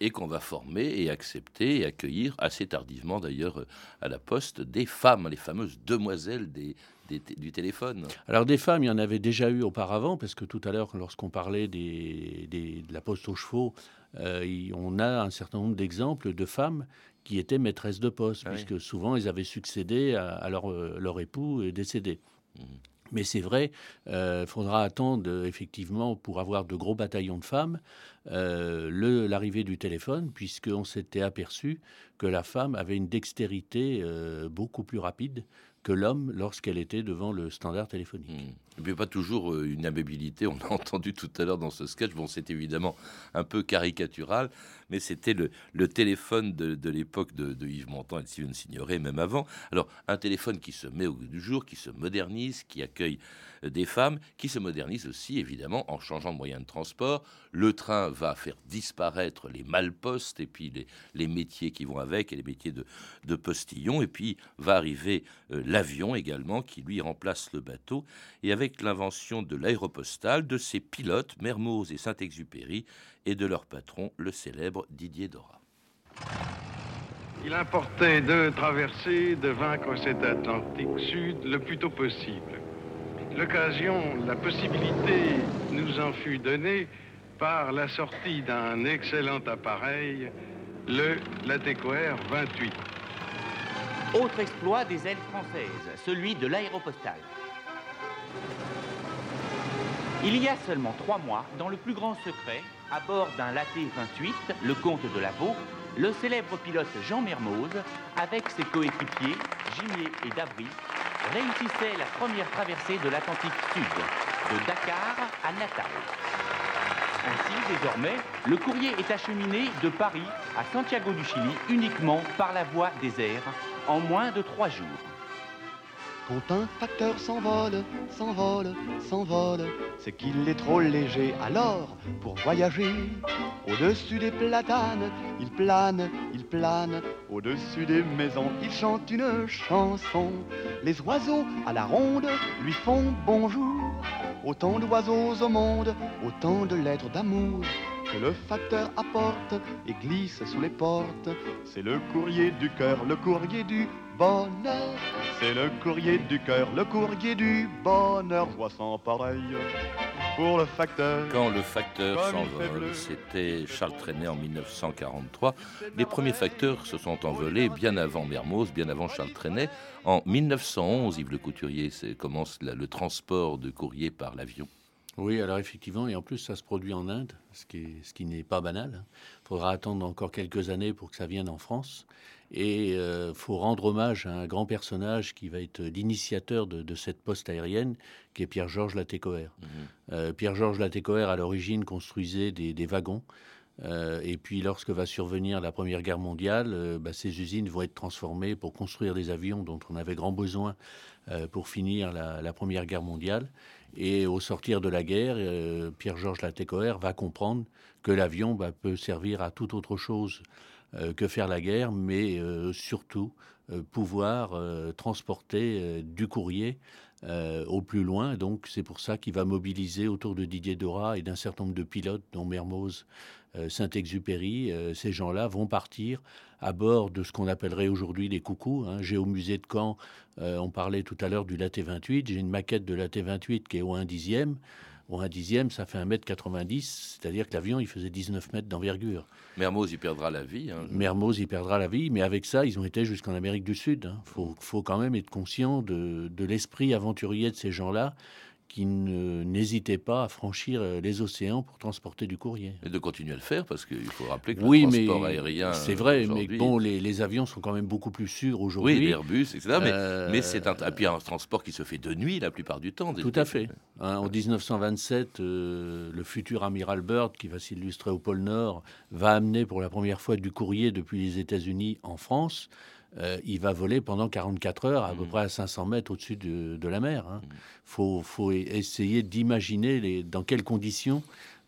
et 0.00 0.10
qu'on 0.10 0.26
va 0.26 0.40
former 0.40 0.86
et 1.02 1.10
accepter 1.10 1.80
et 1.80 1.84
accueillir 1.84 2.34
assez 2.38 2.66
tardivement 2.66 3.20
d'ailleurs 3.20 3.64
à 4.00 4.08
la 4.08 4.18
poste 4.18 4.60
des 4.60 4.86
femmes, 4.86 5.28
les 5.28 5.36
fameuses 5.36 5.78
demoiselles 5.86 6.50
des, 6.50 6.74
du 7.36 7.52
téléphone. 7.52 8.06
Alors 8.28 8.46
des 8.46 8.56
femmes, 8.56 8.84
il 8.84 8.86
y 8.86 8.90
en 8.90 8.98
avait 8.98 9.18
déjà 9.18 9.50
eu 9.50 9.62
auparavant, 9.62 10.16
parce 10.16 10.34
que 10.34 10.44
tout 10.44 10.60
à 10.64 10.72
l'heure, 10.72 10.96
lorsqu'on 10.96 11.28
parlait 11.28 11.68
des, 11.68 12.48
de 12.50 12.92
la 12.92 13.00
poste 13.00 13.28
aux 13.28 13.34
chevaux, 13.34 13.74
euh, 14.18 14.70
on 14.74 14.98
a 14.98 15.22
un 15.22 15.30
certain 15.30 15.58
nombre 15.58 15.76
d'exemples 15.76 16.34
de 16.34 16.44
femmes 16.44 16.86
qui 17.24 17.38
étaient 17.38 17.58
maîtresses 17.58 18.00
de 18.00 18.08
poste, 18.08 18.44
ah 18.46 18.50
puisque 18.50 18.80
souvent 18.80 19.16
elles 19.16 19.28
avaient 19.28 19.44
succédé 19.44 20.14
à, 20.14 20.48
leur, 20.48 20.70
euh, 20.70 20.96
leur, 20.98 21.20
époux 21.20 21.70
décédé. 21.70 22.20
Mmh. 22.58 22.62
Mais 23.12 23.24
c'est 23.24 23.40
vrai, 23.40 23.70
il 24.06 24.12
euh, 24.12 24.46
faudra 24.46 24.82
attendre 24.82 25.44
effectivement 25.46 26.16
pour 26.16 26.40
avoir 26.40 26.64
de 26.64 26.74
gros 26.76 26.94
bataillons 26.94 27.38
de 27.38 27.44
femmes 27.44 27.80
euh, 28.30 29.28
l'arrivée 29.28 29.64
du 29.64 29.78
téléphone, 29.78 30.30
puisqu'on 30.32 30.84
s'était 30.84 31.22
aperçu 31.22 31.80
que 32.18 32.26
la 32.26 32.42
femme 32.42 32.74
avait 32.74 32.96
une 32.96 33.08
dextérité 33.08 34.00
euh, 34.02 34.48
beaucoup 34.48 34.84
plus 34.84 34.98
rapide 34.98 35.44
que 35.82 35.92
l'homme 35.92 36.30
lorsqu'elle 36.34 36.76
était 36.76 37.02
devant 37.02 37.32
le 37.32 37.48
standard 37.48 37.88
téléphonique. 37.88 38.28
Mmh. 38.28 38.88
Et 38.88 38.94
pas 38.94 39.06
toujours 39.06 39.52
euh, 39.52 39.64
une 39.64 39.86
amabilité. 39.86 40.46
On 40.46 40.58
a 40.58 40.66
entendu 40.70 41.14
tout 41.14 41.30
à 41.38 41.44
l'heure 41.44 41.58
dans 41.58 41.70
ce 41.70 41.86
sketch. 41.86 42.12
Bon, 42.12 42.26
c'est 42.26 42.50
évidemment 42.50 42.96
un 43.34 43.44
peu 43.44 43.62
caricatural, 43.62 44.50
mais 44.90 45.00
c'était 45.00 45.34
le, 45.34 45.88
téléphone 45.88 46.52
de, 46.54 46.90
l'époque 46.90 47.34
de, 47.34 47.66
Yves 47.66 47.88
Montand 47.88 48.18
et 48.18 48.22
de 48.22 48.28
Steven 48.28 48.54
Signoret, 48.54 48.98
même 48.98 49.18
avant. 49.18 49.46
Alors, 49.72 49.88
un 50.08 50.16
téléphone 50.16 50.58
qui 50.58 50.72
se 50.72 50.86
met 50.86 51.06
au 51.06 51.14
goût 51.14 51.26
du 51.26 51.40
jour, 51.40 51.64
qui 51.64 51.76
se 51.76 51.90
modernise, 51.90 52.64
qui 52.64 52.82
accueille 52.82 53.18
euh, 53.64 53.70
des 53.70 53.86
femmes, 53.86 54.18
qui 54.36 54.48
se 54.48 54.58
modernise 54.58 55.06
aussi, 55.06 55.38
évidemment, 55.38 55.90
en 55.90 55.98
changeant 55.98 56.32
de 56.32 56.38
moyen 56.38 56.60
de 56.60 56.64
transport. 56.64 57.24
Le 57.52 57.72
train 57.72 58.10
va 58.10 58.34
faire 58.34 58.56
disparaître 58.66 59.48
les 59.48 59.64
malpostes 59.64 60.40
et 60.40 60.46
puis 60.46 60.72
les, 61.14 61.26
métiers 61.26 61.70
qui 61.70 61.84
vont 61.84 61.98
avec, 61.98 62.32
et 62.32 62.36
les 62.36 62.42
métiers 62.42 62.72
de, 62.72 62.84
de 63.24 63.36
postillon. 63.36 64.02
Et 64.02 64.06
puis 64.06 64.36
va 64.58 64.76
arriver 64.76 65.24
euh, 65.52 65.62
l'avion 65.64 66.14
également, 66.14 66.62
qui 66.62 66.82
lui 66.82 67.00
remplace 67.00 67.52
le 67.52 67.60
bateau. 67.60 68.04
Et 68.42 68.52
avec 68.52 68.82
l'invention 68.82 69.42
de 69.42 69.56
l'aéropostale, 69.56 70.46
de 70.46 70.58
ses 70.58 70.80
pilotes, 70.80 71.36
Mermoz 71.40 71.92
et 71.92 71.98
Saint-Exupéry, 71.98 72.86
et 73.26 73.34
de 73.34 73.46
leur 73.46 73.66
patron, 73.66 74.12
le 74.16 74.32
célèbre 74.32 74.86
Didier 74.90 75.28
Dora. 75.28 75.60
Il 77.44 77.54
importait 77.54 78.20
de 78.20 78.50
traverser, 78.50 79.36
de 79.36 79.48
vaincre 79.48 79.96
cet 79.96 80.22
Atlantique 80.22 80.98
Sud 80.98 81.44
le 81.44 81.58
plus 81.58 81.78
tôt 81.78 81.90
possible. 81.90 82.60
L'occasion, 83.36 84.16
la 84.26 84.36
possibilité 84.36 85.36
nous 85.72 85.98
en 86.00 86.12
fut 86.12 86.38
donnée 86.38 86.86
par 87.38 87.72
la 87.72 87.88
sortie 87.88 88.42
d'un 88.42 88.84
excellent 88.84 89.40
appareil, 89.46 90.30
le 90.86 91.16
Latécoère 91.46 92.16
28. 92.28 92.72
Autre 94.20 94.40
exploit 94.40 94.84
des 94.84 95.06
ailes 95.06 95.16
françaises, 95.30 96.02
celui 96.04 96.34
de 96.34 96.46
l'aéropostale. 96.46 97.20
Il 100.22 100.36
y 100.36 100.48
a 100.48 100.56
seulement 100.66 100.94
trois 100.98 101.16
mois, 101.16 101.46
dans 101.58 101.70
le 101.70 101.78
plus 101.78 101.94
grand 101.94 102.14
secret, 102.16 102.62
à 102.92 103.00
bord 103.00 103.28
d'un 103.38 103.52
Laté 103.52 103.88
28, 103.96 104.34
le 104.64 104.74
comte 104.74 105.00
de 105.14 105.18
Lavaux, 105.18 105.56
le 105.96 106.12
célèbre 106.12 106.58
pilote 106.58 106.86
Jean 107.08 107.22
Mermoz, 107.22 107.70
avec 108.20 108.50
ses 108.50 108.64
coéquipiers 108.64 109.36
Gimier 109.74 110.12
et 110.26 110.28
Dabry, 110.36 110.66
réussissait 111.32 111.96
la 111.98 112.04
première 112.18 112.50
traversée 112.50 112.98
de 113.02 113.08
l'Atlantique 113.08 113.50
Sud, 113.72 113.82
de 113.82 114.66
Dakar 114.66 115.16
à 115.42 115.52
Natal. 115.52 115.90
Ainsi, 117.26 117.74
désormais, 117.78 118.16
le 118.46 118.58
courrier 118.58 118.90
est 118.98 119.10
acheminé 119.10 119.70
de 119.82 119.88
Paris 119.88 120.28
à 120.58 120.64
Santiago 120.70 121.12
du 121.12 121.24
Chili 121.24 121.54
uniquement 121.70 122.20
par 122.36 122.52
la 122.52 122.64
voie 122.64 122.90
des 123.00 123.18
airs 123.22 123.42
en 123.88 124.00
moins 124.00 124.32
de 124.32 124.42
trois 124.42 124.68
jours. 124.68 124.86
Quand 126.30 126.54
un 126.54 126.66
facteur 126.78 127.18
s'envole, 127.18 127.82
s'envole, 128.08 128.72
s'envole, 129.00 129.66
c'est 129.98 130.12
qu'il 130.12 130.48
est 130.48 130.54
trop 130.54 130.78
léger. 130.78 131.34
Alors, 131.42 131.96
pour 132.20 132.36
voyager, 132.36 132.94
au-dessus 133.66 134.20
des 134.20 134.30
platanes, 134.30 135.10
il 135.40 135.50
plane, 135.50 136.08
il 136.32 136.44
plane. 136.44 137.02
Au-dessus 137.28 137.84
des 137.84 138.04
maisons, 138.04 138.52
il 138.62 138.70
chante 138.70 139.10
une 139.10 139.48
chanson. 139.48 140.30
Les 140.84 141.00
oiseaux 141.00 141.44
à 141.66 141.72
la 141.72 141.84
ronde 141.84 142.28
lui 142.62 142.74
font 142.74 143.12
bonjour. 143.26 143.82
Autant 144.44 144.78
d'oiseaux 144.78 145.34
au 145.42 145.48
monde, 145.48 145.96
autant 146.24 146.64
de 146.64 146.76
lettres 146.76 147.10
d'amour 147.10 147.60
que 148.12 148.18
le 148.18 148.32
facteur 148.32 148.90
apporte 148.96 149.54
et 149.86 149.94
glisse 150.00 150.44
sous 150.44 150.60
les 150.60 150.70
portes. 150.70 151.28
C'est 151.64 151.82
le 151.82 151.98
courrier 152.12 152.52
du 152.52 152.70
cœur, 152.70 153.04
le 153.04 153.16
courrier 153.16 153.64
du 153.64 153.88
bonheur. 154.20 154.98
C'est 155.40 155.54
le 155.54 155.70
courrier 155.82 156.18
du 156.18 156.38
cœur, 156.40 156.70
le 156.74 156.84
courrier 156.84 157.34
du 157.34 157.66
bonheur. 157.82 158.46
Voix 158.50 158.68
sans 158.68 158.98
pareil 158.98 159.40
pour 160.36 160.58
le 160.58 160.66
facteur. 160.66 161.26
Quand 161.32 161.48
le 161.48 161.62
facteur 161.62 162.22
s'envole, 162.30 162.94
c'était 162.94 163.64
Charles 163.66 163.96
Trenet 163.96 164.28
en 164.28 164.36
1943. 164.36 165.54
Les 165.96 166.04
premiers 166.04 166.34
facteurs 166.34 166.86
se 166.86 166.98
sont 166.98 167.24
envolés 167.24 167.70
bien 167.70 167.96
avant 167.96 168.26
Mermoz, 168.26 168.70
bien 168.74 168.90
avant 168.90 169.08
Charles 169.08 169.32
Trenet. 169.32 169.70
En 170.04 170.20
1911, 170.26 171.16
Yves 171.16 171.30
Le 171.30 171.38
Couturier 171.38 171.90
commence 172.18 172.58
le 172.60 172.86
transport 172.86 173.56
de 173.56 173.70
courrier 173.70 174.10
par 174.10 174.34
l'avion. 174.34 174.68
Oui, 175.16 175.40
alors 175.40 175.58
effectivement, 175.58 176.08
et 176.08 176.14
en 176.14 176.22
plus 176.22 176.38
ça 176.38 176.56
se 176.56 176.62
produit 176.62 176.92
en 176.92 177.08
Inde, 177.08 177.32
ce 177.52 177.64
qui, 177.64 177.96
ce 178.02 178.12
qui 178.12 178.26
n'est 178.26 178.42
pas 178.42 178.60
banal. 178.60 179.02
Il 179.44 179.48
faudra 179.48 179.70
attendre 179.70 180.04
encore 180.06 180.30
quelques 180.30 180.68
années 180.68 180.92
pour 180.92 181.10
que 181.10 181.16
ça 181.16 181.26
vienne 181.26 181.48
en 181.48 181.58
France. 181.58 182.06
Et 182.52 182.90
il 182.90 182.98
euh, 182.98 183.32
faut 183.32 183.56
rendre 183.56 183.84
hommage 183.86 184.26
à 184.26 184.32
un 184.32 184.46
grand 184.46 184.66
personnage 184.66 185.34
qui 185.34 185.48
va 185.48 185.60
être 185.60 185.80
l'initiateur 185.80 186.66
de, 186.66 186.94
cette 186.94 187.22
poste 187.22 187.48
aérienne, 187.48 187.96
qui 188.34 188.42
est 188.42 188.46
Pierre-Georges 188.46 188.96
Latécoère. 188.96 189.52
Mhm. 189.60 189.68
Euh, 190.12 190.32
Pierre-Georges 190.32 190.80
Latécoère, 190.80 191.28
à 191.28 191.36
l'origine, 191.36 191.84
construisait 191.84 192.50
des, 192.50 192.86
wagons. 192.86 193.22
Euh, 193.84 194.20
et 194.24 194.36
puis, 194.36 194.62
lorsque 194.62 194.90
va 194.90 195.06
survenir 195.06 195.60
la 195.60 195.70
Première 195.70 196.02
Guerre 196.02 196.18
mondiale, 196.18 196.98
bah, 197.00 197.12
ces 197.12 197.40
usines 197.40 197.68
vont 197.68 197.82
être 197.82 197.94
transformées 197.94 198.56
pour 198.56 198.72
construire 198.72 199.14
des 199.14 199.30
avions 199.30 199.62
dont 199.62 199.78
on 199.88 199.96
avait 199.96 200.16
grand 200.16 200.32
besoin 200.32 200.74
pour 201.52 201.68
finir 201.68 202.12
la, 202.12 202.42
la, 202.42 202.52
Première 202.52 202.86
Guerre 202.86 203.02
mondiale. 203.02 203.48
Et 203.96 204.26
au 204.26 204.40
sortir 204.40 204.80
de 204.80 204.88
la 204.88 205.04
guerre, 205.04 205.36
Pierre-Georges 205.98 206.42
Latécoère 206.42 206.98
va 206.98 207.12
comprendre 207.12 207.64
que 208.02 208.10
l'avion 208.10 208.54
bah, 208.54 208.72
peut 208.72 208.96
servir 208.96 209.40
à 209.40 209.52
toute 209.52 209.74
autre 209.74 209.96
chose 209.96 210.42
que 211.16 211.28
faire 211.28 211.48
la 211.48 211.60
guerre, 211.60 211.92
mais 211.92 212.38
euh, 212.38 212.72
surtout 212.72 213.32
euh, 213.70 213.82
pouvoir 213.82 214.50
transporter 214.96 216.02
du 216.02 216.28
courrier 216.28 216.78
euh, 217.22 217.66
au 217.66 217.82
plus 217.82 218.02
loin. 218.02 218.36
Donc 218.36 218.66
c'est 218.66 218.82
pour 218.82 218.98
ça 218.98 219.18
qu'il 219.18 219.34
va 219.34 219.44
mobiliser 219.44 220.08
autour 220.08 220.34
de 220.34 220.46
Didier 220.46 220.74
Dora 220.74 221.18
et 221.18 221.22
d'un 221.22 221.36
certain 221.36 221.64
nombre 221.64 221.76
de 221.76 221.82
pilotes, 221.82 222.24
dont 222.32 222.46
Mermoz, 222.46 223.04
euh, 223.56 223.68
Saint-Exupéry. 223.68 224.72
Euh, 224.72 224.94
ces 224.94 225.12
gens-là 225.12 225.46
vont 225.46 225.66
partir 225.66 226.22
à 226.60 226.72
bord 226.72 227.10
de 227.10 227.22
ce 227.22 227.30
qu'on 227.30 227.46
appellerait 227.46 227.88
aujourd'hui 227.88 228.30
les 228.30 228.40
coucous. 228.40 228.86
Hein. 228.88 229.02
J'ai 229.02 229.18
au 229.18 229.26
musée 229.26 229.58
de 229.58 229.66
Caen, 229.70 229.98
on 230.38 230.70
parlait 230.70 231.02
tout 231.02 231.18
à 231.20 231.28
l'heure 231.28 231.44
du 231.44 231.58
LAT-28. 231.58 232.26
J'ai 232.28 232.36
une 232.36 232.48
maquette 232.48 232.86
de 232.86 232.94
LAT-28 232.94 233.64
qui 233.64 233.76
est 233.76 233.82
au 233.82 233.94
1 233.94 234.06
dixième. 234.06 234.56
Au 235.10 235.20
1 235.20 235.28
dixième, 235.28 235.70
ça 235.70 235.86
fait 235.86 235.98
1m90, 235.98 237.18
c'est-à-dire 237.20 237.48
que 237.48 237.54
l'avion, 237.54 237.80
il 237.80 237.88
faisait 237.88 238.10
19 238.10 238.52
mètres 238.52 238.68
d'envergure. 238.68 239.26
Mermoz, 239.56 239.90
il 239.90 239.98
perdra 239.98 240.30
la 240.30 240.44
vie. 240.44 240.70
Hein. 240.70 240.86
Mermoz, 240.88 241.40
il 241.40 241.48
perdra 241.48 241.78
la 241.78 241.88
vie, 241.88 242.10
mais 242.10 242.22
avec 242.22 242.46
ça, 242.46 242.64
ils 242.64 242.78
ont 242.78 242.84
été 242.84 243.04
jusqu'en 243.04 243.34
Amérique 243.34 243.64
du 243.64 243.74
Sud. 243.74 244.04
Il 244.04 244.08
hein. 244.08 244.22
faut, 244.24 244.54
faut, 244.60 244.82
quand 244.82 244.98
même 244.98 245.16
être 245.16 245.28
conscient 245.28 245.82
de, 245.82 246.28
de 246.28 246.44
l'esprit 246.44 246.94
aventurier 246.94 247.50
de 247.50 247.56
ces 247.56 247.72
gens-là 247.72 248.14
qui 248.70 248.86
n'hésitaient 248.86 249.98
pas 249.98 250.24
à 250.24 250.28
franchir 250.28 250.80
euh, 250.80 251.00
les 251.00 251.22
océans 251.22 251.62
pour 251.62 251.76
transporter 251.76 252.28
du 252.28 252.38
courrier. 252.38 252.74
Et 252.84 252.88
de 252.88 252.98
continuer 252.98 253.32
à 253.32 253.34
le 253.34 253.42
faire, 253.42 253.66
parce 253.66 253.84
qu'il 253.84 254.04
faut 254.04 254.26
rappeler 254.26 254.54
que 254.54 254.62
oui, 254.62 254.86
le 254.86 255.06
transport 255.06 255.24
aérien... 255.24 255.72
C'est 255.72 255.96
vrai, 255.96 256.24
mais 256.26 256.46
bon, 256.46 256.78
les, 256.78 257.00
les, 257.00 257.20
avions 257.20 257.46
sont 257.46 257.60
quand 257.60 257.72
même 257.72 257.86
beaucoup 257.86 258.12
plus 258.12 258.28
sûrs 258.28 258.60
aujourd'hui. 258.60 258.98
Oui, 258.98 259.06
l'Airbus, 259.06 259.42
etc. 259.54 259.78
Mais, 259.82 259.90
euh, 259.92 260.28
mais 260.30 260.40
c'est 260.40 260.68
un, 260.68 260.74
puis 260.74 261.06
un 261.06 261.18
transport 261.18 261.64
qui 261.64 261.72
se 261.72 261.82
fait 261.82 261.98
de 261.98 262.14
nuit 262.14 262.38
la 262.38 262.52
plupart 262.52 262.78
du 262.78 262.92
temps. 262.92 263.12
Tout 263.12 263.32
à 263.34 263.44
fait. 263.44 263.68
Hein, 263.98 264.18
en 264.18 264.28
1927, 264.28 265.40
euh, 265.40 266.10
le 266.14 266.22
futur 266.22 266.62
amiral 266.62 267.00
Byrd, 267.00 267.36
qui 267.36 267.48
va 267.48 267.58
s'illustrer 267.58 268.10
au 268.10 268.20
pôle 268.20 268.38
Nord, 268.38 268.84
va 269.10 269.32
amener 269.32 269.66
pour 269.66 269.80
la 269.80 269.90
première 269.90 270.20
fois 270.20 270.36
du 270.36 270.52
courrier 270.52 270.92
depuis 270.92 271.20
les 271.20 271.40
États-Unis 271.40 271.98
en 272.04 272.16
France. 272.16 272.70
Euh, 273.18 273.38
il 273.44 273.60
va 273.60 273.72
voler 273.72 274.00
pendant 274.00 274.28
44 274.28 274.84
heures, 274.84 275.04
à 275.04 275.12
peu 275.12 275.24
mmh. 275.24 275.28
près 275.28 275.40
à 275.40 275.48
500 275.48 275.86
mètres 275.86 276.12
au-dessus 276.12 276.36
de, 276.36 276.88
la 276.88 277.00
mer. 277.00 277.24
Il 277.26 277.32
hein. 277.32 277.40
mmh. 277.42 277.54
faut, 277.84 278.22
faut, 278.22 278.52
essayer 278.52 279.22
d'imaginer 279.22 280.22
dans 280.22 280.44
quelles 280.44 280.62
conditions 280.62 281.22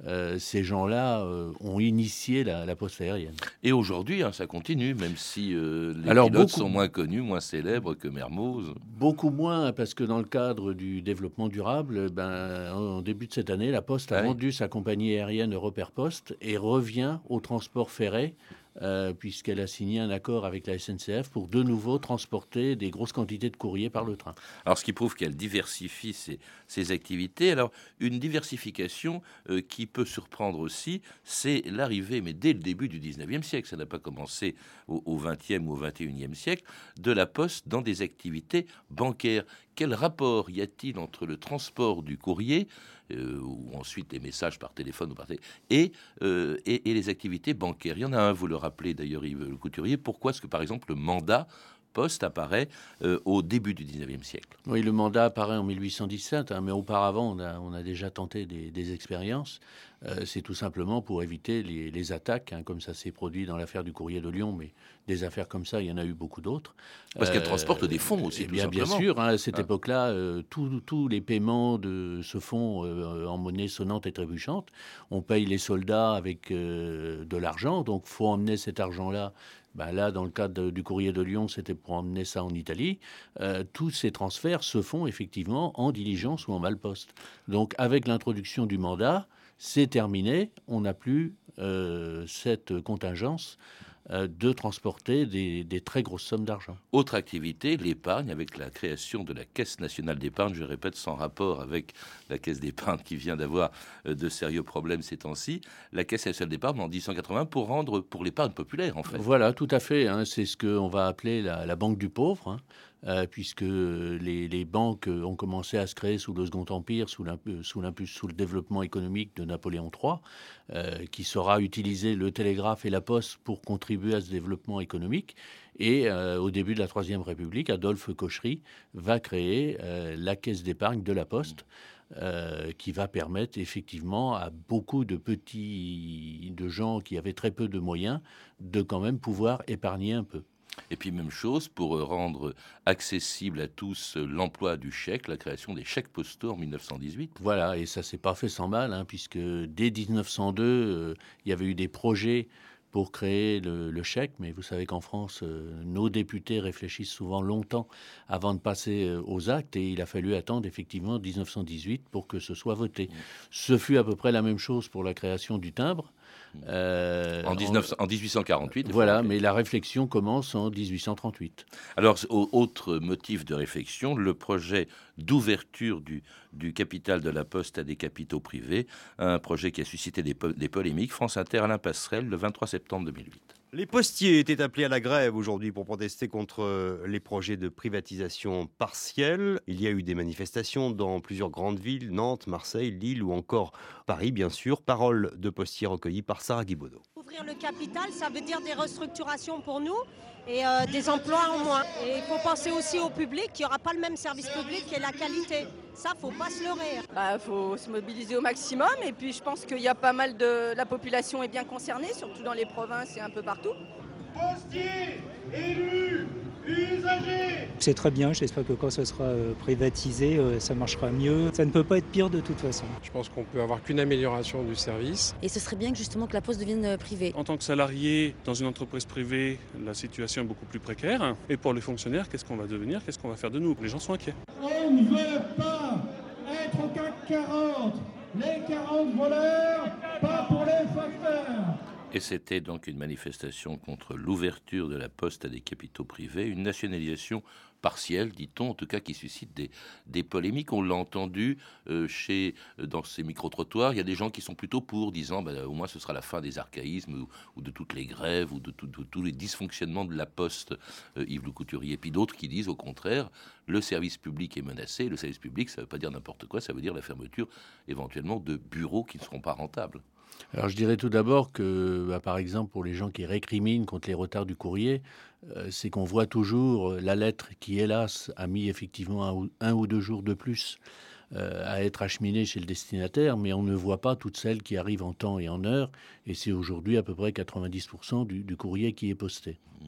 euh, 0.06 0.38
ces 0.38 0.62
gens-là 0.64 1.20
euh, 1.20 1.52
ont 1.60 1.80
initié 1.80 2.44
la, 2.44 2.76
poste 2.76 3.00
aérienne. 3.00 3.34
Et 3.64 3.72
aujourd'hui, 3.72 4.22
hein, 4.22 4.30
ça 4.30 4.46
continue, 4.46 4.94
même 4.94 5.16
si 5.16 5.50
les 5.50 6.08
Alors, 6.08 6.30
pilotes 6.30 6.50
sont 6.50 6.68
moins 6.68 6.88
connus, 6.88 7.22
moins 7.22 7.40
célèbres 7.40 7.94
que 7.94 8.06
Mermoz. 8.06 8.74
Beaucoup 8.98 9.30
moins, 9.30 9.72
parce 9.72 9.94
que 9.94 10.04
dans 10.04 10.18
le 10.18 10.24
cadre 10.24 10.72
du 10.72 11.02
développement 11.02 11.48
durable, 11.48 12.08
ben, 12.10 12.72
en 12.72 13.02
début 13.02 13.26
de 13.26 13.32
cette 13.32 13.50
année, 13.50 13.72
la 13.72 13.82
Poste 13.82 14.12
a 14.12 14.22
vendu 14.22 14.52
sa 14.52 14.68
compagnie 14.68 15.14
aérienne 15.16 15.54
Europair 15.54 15.90
Post 15.90 16.36
et 16.40 16.56
revient 16.56 17.18
au 17.28 17.40
transport 17.40 17.90
ferré 17.90 18.36
euh, 18.80 19.12
puisqu'elle 19.12 19.60
a 19.60 19.66
signé 19.66 20.00
un 20.00 20.08
accord 20.08 20.46
avec 20.46 20.66
la 20.66 20.78
SNCF 20.78 21.28
pour 21.30 21.48
de 21.48 21.62
nouveau 21.62 21.98
transporter 21.98 22.74
des 22.74 22.90
grosses 22.90 23.12
quantités 23.12 23.50
de 23.50 23.56
courrier 23.56 23.90
par 23.90 24.04
le 24.04 24.16
train. 24.16 24.34
Alors, 24.64 24.78
ce 24.78 24.84
qui 24.84 24.94
prouve 24.94 25.14
qu'elle 25.14 25.36
diversifie 25.36 26.14
ses, 26.14 26.92
activités. 26.92 27.52
Alors, 27.52 27.70
une 28.00 28.18
diversification 28.18 29.22
euh, 29.50 29.60
qui 29.60 29.86
peut 29.86 30.06
surprendre 30.06 30.58
aussi, 30.58 31.02
c'est 31.22 31.62
l'arrivée, 31.66 32.20
mais 32.20 32.32
dès 32.32 32.54
le 32.54 32.60
début 32.60 32.88
du 32.88 32.98
19e 32.98 33.42
siècle, 33.42 33.68
ça 33.68 33.76
n'a 33.76 33.86
pas 33.86 33.98
commencé 33.98 34.56
au, 34.88 35.02
au 35.04 35.18
20e 35.18 35.66
ou 35.66 35.72
au 35.72 35.78
21e 35.78 36.34
siècle, 36.34 36.64
de 36.98 37.12
la 37.12 37.26
poste 37.26 37.68
dans 37.68 37.82
des 37.82 38.02
activités 38.02 38.66
bancaires. 38.90 39.44
Quel 39.74 39.94
rapport 39.94 40.50
y 40.50 40.60
a-t-il 40.60 40.98
entre 40.98 41.26
le 41.26 41.36
transport 41.36 42.02
du 42.02 42.18
courrier 42.18 42.68
euh, 43.10 43.38
ou 43.40 43.70
ensuite 43.74 44.10
des 44.10 44.20
messages 44.20 44.58
par 44.58 44.72
téléphone 44.72 45.12
ou 45.12 45.14
par 45.14 45.26
et, 45.70 45.92
euh, 46.22 46.58
et, 46.66 46.90
et, 46.90 46.94
les 46.94 47.08
activités 47.08 47.54
bancaires? 47.54 47.96
Il 47.96 48.02
y 48.02 48.04
en 48.04 48.12
a 48.12 48.20
un, 48.20 48.32
vous 48.32 48.46
le 48.46 48.56
rappelez 48.56 48.94
d'ailleurs, 48.94 49.24
Yves 49.24 49.44
Le 49.44 49.56
Couturier. 49.56 49.96
Pourquoi 49.96 50.32
est-ce 50.32 50.40
que, 50.40 50.46
par 50.46 50.62
exemple, 50.62 50.90
le 50.90 50.94
mandat 50.94 51.46
poste 51.92 52.24
apparaît 52.24 52.68
euh, 53.02 53.20
au 53.24 53.42
début 53.42 53.74
du 53.74 53.84
19e 53.84 54.22
siècle. 54.22 54.56
Oui, 54.66 54.82
le 54.82 54.92
mandat 54.92 55.26
apparaît 55.26 55.56
en 55.56 55.64
1817, 55.64 56.52
hein, 56.52 56.60
mais 56.60 56.72
auparavant, 56.72 57.36
on 57.36 57.38
a, 57.38 57.58
on 57.60 57.72
a, 57.72 57.82
déjà 57.82 58.10
tenté 58.10 58.46
des, 58.46 58.70
des 58.70 58.92
expériences. 58.92 59.60
Euh, 60.04 60.24
c'est 60.24 60.42
tout 60.42 60.54
simplement 60.54 61.00
pour 61.00 61.22
éviter 61.22 61.62
les, 61.62 62.12
attaques, 62.12 62.52
hein, 62.52 62.62
comme 62.64 62.80
ça 62.80 62.92
s'est 62.92 63.12
produit 63.12 63.46
dans 63.46 63.56
l'affaire 63.56 63.84
du 63.84 63.92
courrier 63.92 64.20
de 64.20 64.28
Lyon, 64.28 64.52
mais 64.52 64.72
des 65.06 65.22
affaires 65.22 65.46
comme 65.46 65.64
ça, 65.64 65.80
il 65.80 65.86
y 65.86 65.92
en 65.92 65.96
a 65.96 66.04
eu 66.04 66.12
beaucoup 66.12 66.40
d'autres. 66.40 66.74
Parce 67.16 67.30
qu'elle 67.30 67.42
transporte 67.42 67.84
des 67.84 67.98
fonds 67.98 68.24
aussi, 68.24 68.44
eh 68.44 68.46
bien, 68.46 68.68
bien 68.68 68.86
sûr, 68.86 69.20
hein, 69.20 69.28
à 69.28 69.38
cette 69.38 69.58
ah. 69.58 69.62
époque-là, 69.62 70.08
euh, 70.08 70.42
tous 70.42 71.08
les 71.08 71.20
paiements 71.20 71.78
de, 71.78 72.20
se 72.22 72.38
font 72.38 72.84
euh, 72.84 73.26
en 73.26 73.38
monnaie 73.38 73.68
sonnante 73.68 74.06
et 74.06 74.12
trébuchante. 74.12 74.70
On 75.10 75.22
paye 75.22 75.44
les 75.44 75.58
soldats 75.58 76.14
avec 76.14 76.52
de 76.52 77.36
l'argent, 77.36 77.82
donc 77.82 78.06
faut 78.06 78.26
emmener 78.26 78.56
cet 78.56 78.80
argent-là 78.80 79.32
ben 79.74 79.92
là, 79.92 80.10
dans 80.10 80.24
le 80.24 80.30
cadre 80.30 80.70
du 80.70 80.82
courrier 80.82 81.12
de 81.12 81.22
Lyon, 81.22 81.48
c'était 81.48 81.74
pour 81.74 81.94
emmener 81.94 82.24
ça 82.24 82.44
en 82.44 82.50
Italie. 82.50 82.98
tous 83.72 83.90
ces 83.90 84.12
transferts 84.12 84.62
se 84.62 84.82
font 84.82 85.06
effectivement 85.06 85.78
en 85.80 85.92
diligence 85.92 86.46
ou 86.46 86.52
en 86.52 86.58
malposte. 86.58 87.14
Donc, 87.48 87.74
avec 87.78 88.06
l'introduction 88.06 88.66
du 88.66 88.78
mandat, 88.78 89.26
c'est 89.58 89.86
terminé. 89.86 90.50
On 90.66 90.80
n'a 90.80 90.92
plus 90.92 91.36
euh, 91.58 92.24
cette 92.26 92.80
contingence 92.80 93.58
euh, 93.58 93.91
de 94.10 94.52
transporter 94.52 95.26
des, 95.26 95.80
très 95.80 96.02
grosses 96.02 96.24
sommes 96.24 96.44
d'argent. 96.44 96.76
Autre 96.92 97.14
activité, 97.14 97.76
l'épargne, 97.76 98.30
avec 98.30 98.58
la 98.58 98.68
création 98.68 99.24
de 99.24 99.32
la 99.32 99.44
Caisse 99.44 99.80
nationale 99.80 100.18
d'épargne, 100.18 100.54
je 100.54 100.64
répète, 100.64 100.96
sans 100.96 101.14
rapport 101.14 101.60
avec 101.60 101.94
la 102.28 102.38
Caisse 102.38 102.60
d'épargne 102.60 102.98
qui 103.04 103.16
vient 103.16 103.36
d'avoir 103.36 103.70
euh, 104.06 104.14
de 104.14 104.28
sérieux 104.28 104.62
problèmes 104.62 105.02
ces 105.02 105.18
temps-ci, 105.18 105.60
la 105.92 106.04
Caisse 106.04 106.26
nationale 106.26 106.50
d'épargne 106.50 106.80
en 106.80 106.88
1880 106.88 107.46
pour 107.46 107.66
rendre 107.66 108.00
pour 108.00 108.24
l'épargne 108.24 108.52
populaire, 108.52 108.96
en 108.98 109.02
fait. 109.02 109.18
Voilà, 109.18 109.52
tout 109.52 109.68
à 109.70 109.80
fait. 109.80 110.08
Hein. 110.08 110.24
c'est 110.24 110.46
ce 110.46 110.56
qu'on 110.56 110.88
va 110.88 111.06
appeler 111.06 111.42
la, 111.42 111.76
banque 111.76 111.98
du 111.98 112.08
pauvre. 112.08 112.48
Hein. 112.48 112.56
Euh, 113.04 113.26
puisque 113.26 113.62
les, 113.62 114.64
banques 114.64 115.08
ont 115.08 115.34
commencé 115.34 115.76
à 115.76 115.88
se 115.88 115.94
créer 115.94 116.18
sous 116.18 116.32
le 116.34 116.46
Second 116.46 116.64
Empire, 116.68 117.08
sous, 117.08 117.26
sous 117.64 118.26
le 118.28 118.32
développement 118.32 118.82
économique 118.82 119.34
de 119.36 119.44
Napoléon 119.44 119.90
III, 119.90 120.14
euh, 120.72 121.04
qui 121.06 121.24
saura 121.24 121.60
utiliser 121.60 122.14
le 122.14 122.30
télégraphe 122.30 122.84
et 122.84 122.90
la 122.90 123.00
poste 123.00 123.38
pour 123.42 123.60
contribuer 123.60 124.14
à 124.14 124.20
ce 124.20 124.30
développement 124.30 124.80
économique. 124.80 125.34
Et 125.80 126.08
euh, 126.08 126.38
au 126.38 126.52
début 126.52 126.74
de 126.74 126.78
la 126.78 126.86
Troisième 126.86 127.22
République, 127.22 127.70
Adolphe 127.70 128.14
Cochery 128.14 128.62
va 128.94 129.18
créer 129.18 129.78
la 130.16 130.36
caisse 130.36 130.62
d'épargne 130.62 131.02
de 131.02 131.12
la 131.12 131.24
poste. 131.24 131.66
qui 132.78 132.92
va 132.92 133.08
permettre 133.08 133.58
effectivement 133.58 134.34
à 134.34 134.50
beaucoup 134.68 135.06
de 135.06 135.16
petits 135.16 136.52
de 136.54 136.68
gens 136.68 137.00
qui 137.00 137.16
avaient 137.16 137.32
très 137.32 137.50
peu 137.50 137.68
de 137.68 137.78
moyens 137.78 138.20
de 138.60 138.82
quand 138.82 139.00
même 139.00 139.18
pouvoir 139.18 139.62
épargner 139.66 140.12
un 140.12 140.24
peu. 140.24 140.42
Et 140.90 140.96
puis 140.96 141.10
même 141.10 141.30
chose 141.30 141.68
pour 141.68 141.96
euh, 141.96 142.04
rendre 142.04 142.54
accessible 142.86 143.60
à 143.60 143.68
tous 143.68 144.16
euh, 144.16 144.26
l'emploi 144.26 144.76
du 144.76 144.90
chèque, 144.90 145.28
la 145.28 145.36
création 145.36 145.74
des 145.74 145.84
chèques 145.84 146.08
postaux 146.08 146.52
en 146.52 146.56
1918. 146.56 147.32
Voilà, 147.40 147.76
et 147.76 147.86
ça 147.86 148.02
s'est 148.02 148.18
pas 148.18 148.34
fait 148.34 148.48
sans 148.48 148.68
mal, 148.68 148.92
hein, 148.92 149.04
puisque 149.04 149.38
dès 149.38 149.90
1902, 149.90 150.62
euh, 150.62 151.14
il 151.44 151.50
y 151.50 151.52
avait 151.52 151.66
eu 151.66 151.74
des 151.74 151.88
projets 151.88 152.48
pour 152.90 153.10
créer 153.10 153.58
le, 153.60 154.02
chèque, 154.02 154.32
mais 154.38 154.52
vous 154.52 154.60
savez 154.60 154.84
qu'en 154.84 155.00
France, 155.00 155.42
nos 155.42 156.10
députés 156.10 156.60
réfléchissent 156.60 157.10
souvent 157.10 157.40
longtemps 157.40 157.88
avant 158.28 158.52
de 158.52 158.58
passer 158.58 159.10
aux 159.24 159.48
actes, 159.48 159.76
et 159.76 159.92
il 159.92 160.02
a 160.02 160.04
fallu 160.04 160.34
attendre 160.34 160.66
effectivement 160.66 161.18
1918 161.18 162.02
pour 162.10 162.26
que 162.26 162.38
ce 162.38 162.52
soit 162.54 162.74
voté. 162.74 163.08
Ce 163.50 163.78
fut 163.78 163.96
à 163.96 164.04
peu 164.04 164.14
près 164.14 164.30
la 164.30 164.42
même 164.42 164.58
chose 164.58 164.88
pour 164.88 165.04
la 165.04 165.14
création 165.14 165.56
du 165.56 165.72
timbre. 165.72 166.12
Euh, 166.68 167.42
en, 167.44 167.54
19, 167.54 167.94
en, 167.98 168.06
1848. 168.06 168.90
Voilà, 168.90 169.22
mais 169.22 169.38
la 169.38 169.52
réflexion 169.52 170.06
commence 170.06 170.54
en 170.54 170.70
1838. 170.70 171.66
Alors, 171.96 172.18
autre 172.28 172.98
motif 172.98 173.44
de 173.44 173.54
réflexion, 173.54 174.14
le 174.14 174.34
projet 174.34 174.88
d'ouverture 175.18 176.00
du, 176.00 176.22
du 176.52 176.72
capital 176.72 177.20
de 177.20 177.30
la 177.30 177.44
Poste 177.44 177.78
à 177.78 177.84
des 177.84 177.96
capitaux 177.96 178.40
privés, 178.40 178.86
un 179.18 179.38
projet 179.38 179.72
qui 179.72 179.80
a 179.80 179.84
suscité 179.84 180.22
des, 180.22 180.36
des 180.56 180.68
polémiques. 180.68 181.12
France 181.12 181.36
Inter, 181.36 181.58
Alain 181.58 181.78
Passerelle, 181.78 182.28
le 182.28 182.36
23 182.36 182.68
septembre 182.68 183.06
2008. 183.06 183.61
Les 183.74 183.86
postiers 183.86 184.38
étaient 184.38 184.60
appelés 184.60 184.84
à 184.84 184.90
la 184.90 185.00
grève 185.00 185.34
aujourd'hui 185.34 185.72
pour 185.72 185.86
protester 185.86 186.28
contre 186.28 186.62
euh, 186.62 187.06
les 187.06 187.20
projets 187.20 187.56
de 187.56 187.70
privatisation 187.70 188.66
partielle. 188.66 189.60
Il 189.66 189.80
y 189.80 189.86
a 189.86 189.90
eu 189.90 190.02
des 190.02 190.14
manifestations 190.14 190.90
dans 190.90 191.20
plusieurs 191.20 191.48
grandes 191.48 191.80
villes, 191.80 192.10
Nantes, 192.10 192.46
Marseille, 192.48 192.90
Lille 192.90 193.22
ou 193.22 193.32
encore 193.32 193.72
Paris, 194.04 194.30
bien 194.30 194.50
sûr. 194.50 194.82
Parole 194.82 195.32
de 195.38 195.48
postiers 195.48 195.86
recueillies 195.86 196.20
par 196.20 196.42
Sarah 196.42 196.66
Guibaudot. 196.66 197.00
Ouvrir 197.16 197.44
le 197.44 197.54
capital, 197.54 198.12
ça 198.12 198.28
veut 198.28 198.42
dire 198.42 198.60
des 198.60 198.74
restructurations 198.74 199.62
pour 199.62 199.80
nous 199.80 199.96
et 200.46 200.64
euh, 200.64 200.86
des 200.90 201.08
emplois 201.08 201.48
en 201.50 201.58
moins. 201.58 201.82
Et 202.04 202.16
il 202.16 202.22
faut 202.22 202.38
penser 202.42 202.70
aussi 202.70 202.98
au 202.98 203.10
public, 203.10 203.50
il 203.54 203.62
n'y 203.62 203.66
aura 203.66 203.78
pas 203.78 203.92
le 203.92 204.00
même 204.00 204.16
service 204.16 204.48
public 204.48 204.84
et 204.94 205.00
la 205.00 205.12
qualité. 205.12 205.66
Ça, 205.94 206.10
faut 206.18 206.30
pas 206.30 206.48
se 206.50 206.64
leurrer. 206.64 207.00
Il 207.08 207.14
bah, 207.14 207.38
faut 207.38 207.76
se 207.76 207.90
mobiliser 207.90 208.36
au 208.36 208.40
maximum 208.40 208.88
et 209.04 209.12
puis 209.12 209.32
je 209.32 209.42
pense 209.42 209.64
qu'il 209.64 209.80
y 209.80 209.88
a 209.88 209.94
pas 209.94 210.12
mal 210.12 210.36
de... 210.36 210.74
La 210.74 210.86
population 210.86 211.42
est 211.42 211.48
bien 211.48 211.64
concernée, 211.64 212.12
surtout 212.14 212.42
dans 212.42 212.54
les 212.54 212.66
provinces 212.66 213.16
et 213.16 213.20
un 213.20 213.30
peu 213.30 213.42
partout. 213.42 213.74
Postiers, 214.34 215.20
élus, 215.52 216.26
usagers 216.26 216.51
C'est 217.82 217.94
très 217.94 218.12
bien, 218.12 218.32
j'espère 218.32 218.64
que 218.64 218.74
quand 218.74 218.90
ce 218.90 219.04
sera 219.04 219.24
euh, 219.24 219.54
privatisé, 219.54 220.38
euh, 220.38 220.60
ça 220.60 220.72
marchera 220.72 221.10
mieux. 221.10 221.50
Ça 221.52 221.64
ne 221.64 221.70
peut 221.72 221.82
pas 221.82 221.98
être 221.98 222.06
pire 222.06 222.30
de 222.30 222.38
toute 222.38 222.60
façon. 222.60 222.84
Je 223.02 223.10
pense 223.10 223.28
qu'on 223.28 223.42
peut 223.42 223.60
avoir 223.60 223.82
qu'une 223.82 223.98
amélioration 223.98 224.62
du 224.62 224.76
service. 224.76 225.34
Et 225.42 225.48
ce 225.48 225.58
serait 225.58 225.74
bien 225.74 225.92
justement 225.92 226.28
que 226.28 226.34
la 226.34 226.40
poste 226.40 226.60
devienne 226.60 226.84
euh, 226.84 226.96
privée. 226.96 227.32
En 227.36 227.42
tant 227.42 227.56
que 227.56 227.64
salarié 227.64 228.36
dans 228.44 228.54
une 228.54 228.68
entreprise 228.68 229.04
privée, 229.04 229.58
la 229.84 229.94
situation 229.94 230.42
est 230.42 230.46
beaucoup 230.46 230.66
plus 230.66 230.78
précaire. 230.78 231.34
Et 231.48 231.56
pour 231.56 231.74
les 231.74 231.80
fonctionnaires, 231.80 232.28
qu'est-ce 232.28 232.44
qu'on 232.44 232.56
va 232.56 232.68
devenir? 232.68 233.04
Qu'est-ce 233.04 233.18
qu'on 233.18 233.30
va 233.30 233.36
faire 233.36 233.50
de 233.50 233.58
nous? 233.58 233.76
Les 233.82 233.88
gens 233.88 233.98
sont 233.98 234.12
inquiets. 234.12 234.34
On 234.62 234.90
ne 234.92 235.02
veut 235.02 235.40
pas 235.56 236.04
être 236.48 236.84
au 236.84 236.88
CAC 236.94 237.14
40. 237.26 237.94
Les 238.36 238.62
40 238.72 239.16
voleurs, 239.16 239.86
pas 240.20 240.46
pour 240.48 240.64
les 240.64 240.86
facteurs. 240.94 241.91
Et 242.14 242.20
c'était 242.20 242.60
donc 242.60 242.88
une 242.88 242.98
manifestation 242.98 243.78
contre 243.78 244.14
l'ouverture 244.14 244.90
de 244.90 244.96
la 244.96 245.08
poste 245.08 245.46
à 245.46 245.48
des 245.48 245.60
capitaux 245.60 246.04
privés, 246.04 246.46
une 246.46 246.62
nationalisation 246.62 247.42
partielle, 247.80 248.32
dit-on, 248.32 248.70
en 248.70 248.74
tout 248.74 248.86
cas 248.86 249.00
qui 249.00 249.14
suscite 249.14 249.50
des, 250.06 250.22
polémiques. 250.22 250.74
On 250.74 250.82
l'a 250.82 250.94
entendu 250.94 251.56
euh, 251.88 252.06
chez, 252.08 252.54
euh, 252.78 252.86
dans 252.86 253.02
ces 253.02 253.22
micro-trottoirs, 253.22 253.94
il 253.94 253.96
y 253.96 254.00
a 254.00 254.04
des 254.04 254.14
gens 254.14 254.28
qui 254.28 254.42
sont 254.42 254.54
plutôt 254.54 254.82
pour, 254.82 255.10
disant 255.10 255.42
bah, 255.42 255.66
au 255.66 255.72
moins 255.72 255.88
ce 255.88 255.98
sera 255.98 256.12
la 256.12 256.20
fin 256.20 256.42
des 256.42 256.58
archaïsmes 256.58 257.26
ou, 257.56 257.62
de 257.62 257.70
toutes 257.70 257.94
les 257.94 258.04
grèves 258.04 258.52
ou 258.52 258.60
de, 258.60 258.70
tous 258.70 259.22
les 259.22 259.32
dysfonctionnements 259.32 260.04
de 260.04 260.14
la 260.14 260.26
poste, 260.26 260.74
euh, 261.16 261.24
Yves 261.26 261.46
Le 261.46 261.50
Couturier. 261.50 261.96
Puis 261.96 262.10
d'autres 262.10 262.36
qui 262.36 262.46
disent 262.46 262.68
au 262.68 262.76
contraire, 262.76 263.30
le 263.66 263.80
service 263.80 264.18
public 264.18 264.58
est 264.58 264.62
menacé. 264.62 265.08
Le 265.08 265.16
service 265.16 265.38
public, 265.38 265.70
ça 265.70 265.80
ne 265.80 265.84
veut 265.84 265.88
pas 265.88 265.98
dire 265.98 266.10
n'importe 266.10 266.46
quoi, 266.46 266.60
ça 266.60 266.74
veut 266.74 266.82
dire 266.82 266.92
la 266.92 267.02
fermeture 267.02 267.48
éventuellement 267.88 268.38
de 268.38 268.56
bureaux 268.56 269.02
qui 269.02 269.16
ne 269.16 269.22
seront 269.22 269.40
pas 269.40 269.54
rentables. 269.54 270.02
Alors 270.54 270.68
je 270.68 270.76
dirais 270.76 270.96
tout 270.96 271.08
d'abord 271.08 271.52
que, 271.52 272.04
bah, 272.08 272.20
par 272.20 272.38
exemple, 272.38 272.70
pour 272.70 272.84
les 272.84 272.94
gens 272.94 273.10
qui 273.10 273.24
récriminent 273.24 273.86
contre 273.86 274.08
les 274.08 274.14
retards 274.14 274.46
du 274.46 274.56
courrier, 274.56 275.02
euh, 275.56 275.68
c'est 275.70 275.90
qu'on 275.90 276.04
voit 276.04 276.26
toujours 276.26 276.92
la 276.92 277.16
lettre 277.16 277.50
qui, 277.58 277.80
hélas, 277.80 278.30
a 278.36 278.46
mis 278.46 278.68
effectivement 278.68 279.46
un 279.60 279.72
ou, 279.72 279.86
deux 279.86 280.00
jours 280.00 280.22
de 280.22 280.34
plus 280.34 280.78
euh, 281.34 281.62
à 281.64 281.82
être 281.82 282.02
acheminée 282.02 282.44
chez 282.44 282.60
le 282.60 282.66
destinataire, 282.66 283.38
mais 283.38 283.54
on 283.54 283.62
ne 283.62 283.74
voit 283.74 284.00
pas 284.00 284.16
toutes 284.16 284.36
celles 284.36 284.62
qui 284.62 284.76
arrivent 284.76 285.02
en 285.02 285.14
temps 285.14 285.38
et 285.38 285.48
en 285.48 285.64
heure, 285.64 285.90
et 286.26 286.34
c'est 286.34 286.52
aujourd'hui 286.52 286.98
à 286.98 287.02
peu 287.02 287.14
près 287.14 287.30
90% 287.30 288.26
du, 288.26 288.56
courrier 288.56 288.92
qui 288.92 289.08
est 289.08 289.14
posté. 289.14 289.58
Mmh. 289.80 289.86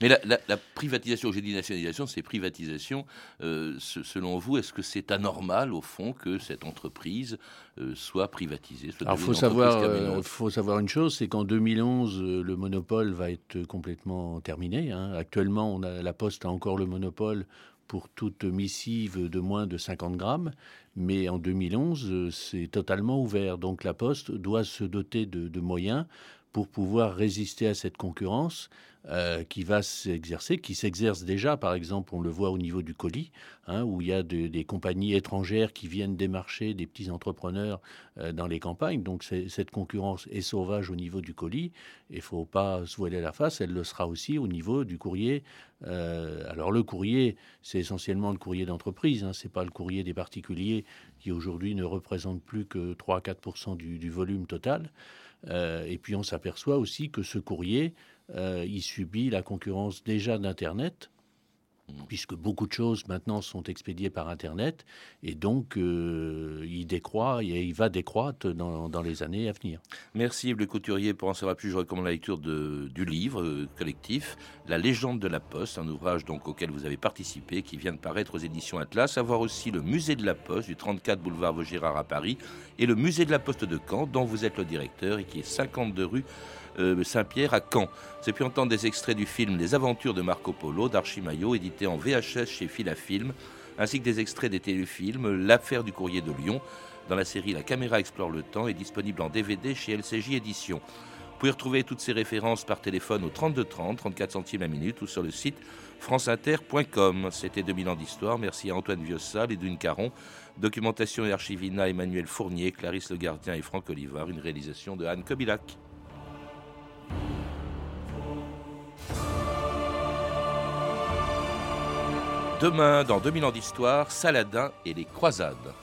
Mais 0.00 0.08
la, 0.08 0.56
privatisation, 0.74 1.32
j'ai 1.32 1.40
dit 1.40 1.54
nationalisation, 1.54 2.06
c'est 2.06 2.22
privatisation. 2.22 3.06
Euh, 3.42 3.76
selon 3.78 4.38
vous, 4.38 4.58
est-ce 4.58 4.72
que 4.72 4.82
c'est 4.82 5.10
anormal, 5.10 5.72
au 5.72 5.80
fond, 5.80 6.12
que 6.12 6.38
cette 6.38 6.64
entreprise 6.64 7.38
euh, 7.78 7.94
soit 7.94 8.28
privatisée 8.28 8.90
Alors, 9.00 9.16
il 9.18 9.20
faut, 9.20 9.34
savoir, 9.34 9.78
euh, 9.82 10.22
faut 10.22 10.50
savoir 10.50 10.78
une 10.78 10.88
chose, 10.88 11.16
c'est 11.16 11.28
qu'en 11.28 11.44
2011, 11.44 12.22
le 12.22 12.56
monopole 12.56 13.12
va 13.12 13.30
être 13.30 13.64
complètement 13.66 14.40
terminé. 14.40 14.92
Hein. 14.92 15.12
Actuellement, 15.12 15.74
on 15.74 15.82
a, 15.82 16.02
la 16.02 16.12
Poste 16.12 16.44
a 16.44 16.48
encore 16.48 16.78
le 16.78 16.86
monopole 16.86 17.46
pour 17.86 18.08
toute 18.08 18.44
missive 18.44 19.28
de 19.28 19.40
moins 19.40 19.66
de 19.66 19.76
50 19.76 20.16
grammes, 20.16 20.52
mais 20.96 21.28
en 21.28 21.38
2011, 21.38 22.30
c'est 22.34 22.68
totalement 22.68 23.20
ouvert. 23.20 23.58
Donc 23.58 23.84
la 23.84 23.92
Poste 23.92 24.30
doit 24.30 24.64
se 24.64 24.84
doter 24.84 25.26
de 25.26 25.60
moyens 25.60 26.06
pour 26.54 26.68
pouvoir 26.68 27.16
résister 27.16 27.66
à 27.66 27.74
cette 27.74 27.96
concurrence 27.96 28.70
euh, 29.08 29.42
qui 29.44 29.64
va 29.64 29.82
s'exercer, 29.82 30.56
qui 30.56 30.74
s'exerce 30.74 31.24
déjà, 31.24 31.58
par 31.58 31.74
exemple, 31.74 32.14
on 32.14 32.20
le 32.20 32.30
voit 32.30 32.50
au 32.50 32.56
niveau 32.56 32.80
du 32.80 32.94
colis, 32.94 33.32
hein, 33.66 33.82
où 33.82 34.00
il 34.00 34.06
y 34.06 34.12
a 34.14 34.22
des 34.22 34.64
compagnies 34.64 35.14
étrangères 35.14 35.74
qui 35.74 35.88
viennent 35.88 36.16
démarcher 36.16 36.72
des 36.72 36.86
petits 36.86 37.10
entrepreneurs 37.10 37.82
euh, 38.18 38.32
dans 38.32 38.46
les 38.46 38.60
campagnes. 38.60 39.02
Donc 39.02 39.24
cette 39.24 39.70
concurrence 39.72 40.26
est 40.30 40.42
sauvage 40.42 40.90
au 40.90 40.96
niveau 40.96 41.20
du 41.20 41.34
colis. 41.34 41.72
Il 42.08 42.16
ne 42.16 42.22
faut 42.22 42.46
pas 42.46 42.86
se 42.86 42.96
voiler 42.96 43.20
la 43.20 43.32
face, 43.32 43.60
elle 43.60 43.72
le 43.72 43.82
sera 43.84 44.06
aussi 44.06 44.38
au 44.38 44.46
niveau 44.46 44.84
du 44.84 44.96
courrier. 44.96 45.42
Euh, 45.86 46.48
alors 46.48 46.70
le 46.70 46.82
courrier, 46.82 47.36
c'est 47.62 47.80
essentiellement 47.80 48.30
le 48.30 48.38
courrier 48.38 48.64
d'entreprise, 48.64 49.24
hein, 49.24 49.32
ce 49.32 49.44
n'est 49.44 49.52
pas 49.52 49.64
le 49.64 49.70
courrier 49.70 50.04
des 50.04 50.14
particuliers 50.14 50.84
qui 51.18 51.32
aujourd'hui 51.32 51.74
ne 51.74 51.84
représente 51.84 52.40
plus 52.42 52.64
que 52.64 52.94
3-4% 52.94 53.76
du, 53.76 53.98
du, 53.98 54.08
volume 54.08 54.46
total. 54.46 54.90
Et 55.86 55.98
puis 55.98 56.16
on 56.16 56.22
s'aperçoit 56.22 56.78
aussi 56.78 57.10
que 57.10 57.22
ce 57.22 57.38
courrier, 57.38 57.94
euh, 58.34 58.64
subit 58.80 59.30
la 59.30 59.42
concurrence 59.42 60.02
déjà 60.02 60.38
d'Internet. 60.38 61.10
Puisque 62.08 62.34
beaucoup 62.34 62.66
de 62.66 62.72
choses 62.72 63.06
maintenant 63.08 63.42
sont 63.42 63.62
expédiées 63.64 64.10
par 64.10 64.28
Internet, 64.28 64.84
et 65.22 65.34
donc 65.34 65.76
euh, 65.76 66.64
il 66.66 66.86
décroît, 66.86 67.42
et 67.42 67.62
il 67.62 67.74
va 67.74 67.88
décroître 67.88 68.52
dans, 68.52 69.02
les 69.02 69.22
années 69.22 69.48
à 69.48 69.52
venir. 69.52 69.80
Merci 70.14 70.50
Yves 70.50 70.58
Le 70.58 70.66
Couturier. 70.66 71.14
Pour 71.14 71.28
en 71.28 71.34
savoir 71.34 71.56
plus, 71.56 71.70
je 71.70 71.76
recommande 71.76 72.06
la 72.06 72.12
lecture 72.12 72.38
du 72.38 73.04
livre 73.04 73.42
euh, 73.42 73.68
collectif 73.76 74.36
La 74.66 74.78
légende 74.78 75.20
de 75.20 75.28
la 75.28 75.40
Poste, 75.40 75.78
un 75.78 75.88
ouvrage 75.88 76.24
donc 76.24 76.48
auquel 76.48 76.70
vous 76.70 76.86
avez 76.86 76.96
participé, 76.96 77.62
qui 77.62 77.76
vient 77.76 77.92
de 77.92 77.98
paraître 77.98 78.34
aux 78.34 78.38
éditions 78.38 78.78
Atlas. 78.78 79.18
À 79.18 79.22
aussi 79.22 79.70
le 79.70 79.82
musée 79.82 80.16
de 80.16 80.24
la 80.24 80.34
Poste 80.34 80.68
du 80.68 80.76
34 80.76 81.20
boulevard 81.20 81.52
Vaugirard 81.52 81.96
à 81.96 82.04
Paris, 82.04 82.38
et 82.78 82.86
le 82.86 82.94
musée 82.94 83.24
de 83.24 83.30
la 83.30 83.38
Poste 83.38 83.64
de 83.64 83.78
Caen, 83.88 84.06
dont 84.06 84.24
vous 84.24 84.44
êtes 84.44 84.56
le 84.56 84.64
directeur, 84.64 85.18
et 85.18 85.24
qui 85.24 85.40
est 85.40 85.42
52 85.42 86.04
rue 86.04 86.24
Saint-Pierre 87.02 87.54
à 87.54 87.60
Caen. 87.60 87.88
Avez 88.22 88.32
pu 88.32 88.42
entendre 88.42 88.70
des 88.70 88.86
extraits 88.86 89.16
du 89.16 89.26
film 89.26 89.58
Les 89.58 89.74
Aventures 89.74 90.14
de 90.14 90.22
Marco 90.22 90.52
Polo 90.52 90.88
d'Archimayo, 90.88 91.54
édité 91.54 91.86
en 91.86 91.96
VHS 91.96 92.46
chez 92.46 92.68
Filafilm, 92.68 93.32
ainsi 93.78 93.98
que 93.98 94.04
des 94.04 94.20
extraits 94.20 94.50
des 94.50 94.60
téléfilms 94.60 95.46
L'affaire 95.46 95.84
du 95.84 95.92
courrier 95.92 96.20
de 96.20 96.32
Lyon, 96.32 96.60
dans 97.08 97.16
la 97.16 97.24
série 97.24 97.52
La 97.52 97.62
caméra 97.62 98.00
explore 98.00 98.30
le 98.30 98.42
temps, 98.42 98.66
est 98.68 98.74
disponible 98.74 99.22
en 99.22 99.28
DVD 99.28 99.74
chez 99.74 99.96
LCJ 99.96 100.32
Éditions. 100.32 100.80
Vous 101.34 101.40
pouvez 101.40 101.50
retrouver 101.50 101.84
toutes 101.84 102.00
ces 102.00 102.12
références 102.12 102.64
par 102.64 102.80
téléphone 102.80 103.24
au 103.24 103.28
32 103.28 103.64
30, 103.64 103.98
34 103.98 104.32
centimes 104.32 104.60
la 104.60 104.68
minute 104.68 105.02
ou 105.02 105.06
sur 105.06 105.22
le 105.22 105.30
site 105.30 105.56
franceinter.com. 105.98 107.28
C'était 107.30 107.62
2000 107.62 107.88
ans 107.88 107.96
d'histoire. 107.96 108.38
Merci 108.38 108.70
à 108.70 108.76
Antoine 108.76 109.02
Viossa, 109.02 109.44
Lédune 109.44 109.76
Caron, 109.76 110.12
Documentation 110.56 111.26
et 111.26 111.32
Archivina, 111.32 111.88
Emmanuel 111.88 112.26
Fournier, 112.26 112.72
Clarisse 112.72 113.10
Le 113.10 113.16
Gardien 113.16 113.54
et 113.54 113.62
Franck 113.62 113.90
Olivard. 113.90 114.30
Une 114.30 114.40
réalisation 114.40 114.96
de 114.96 115.04
Anne 115.04 115.24
Kobilac. 115.24 115.76
Demain, 122.60 123.04
dans 123.04 123.20
2000 123.20 123.44
ans 123.44 123.52
d'histoire, 123.52 124.10
Saladin 124.10 124.72
et 124.86 124.94
les 124.94 125.04
croisades. 125.04 125.74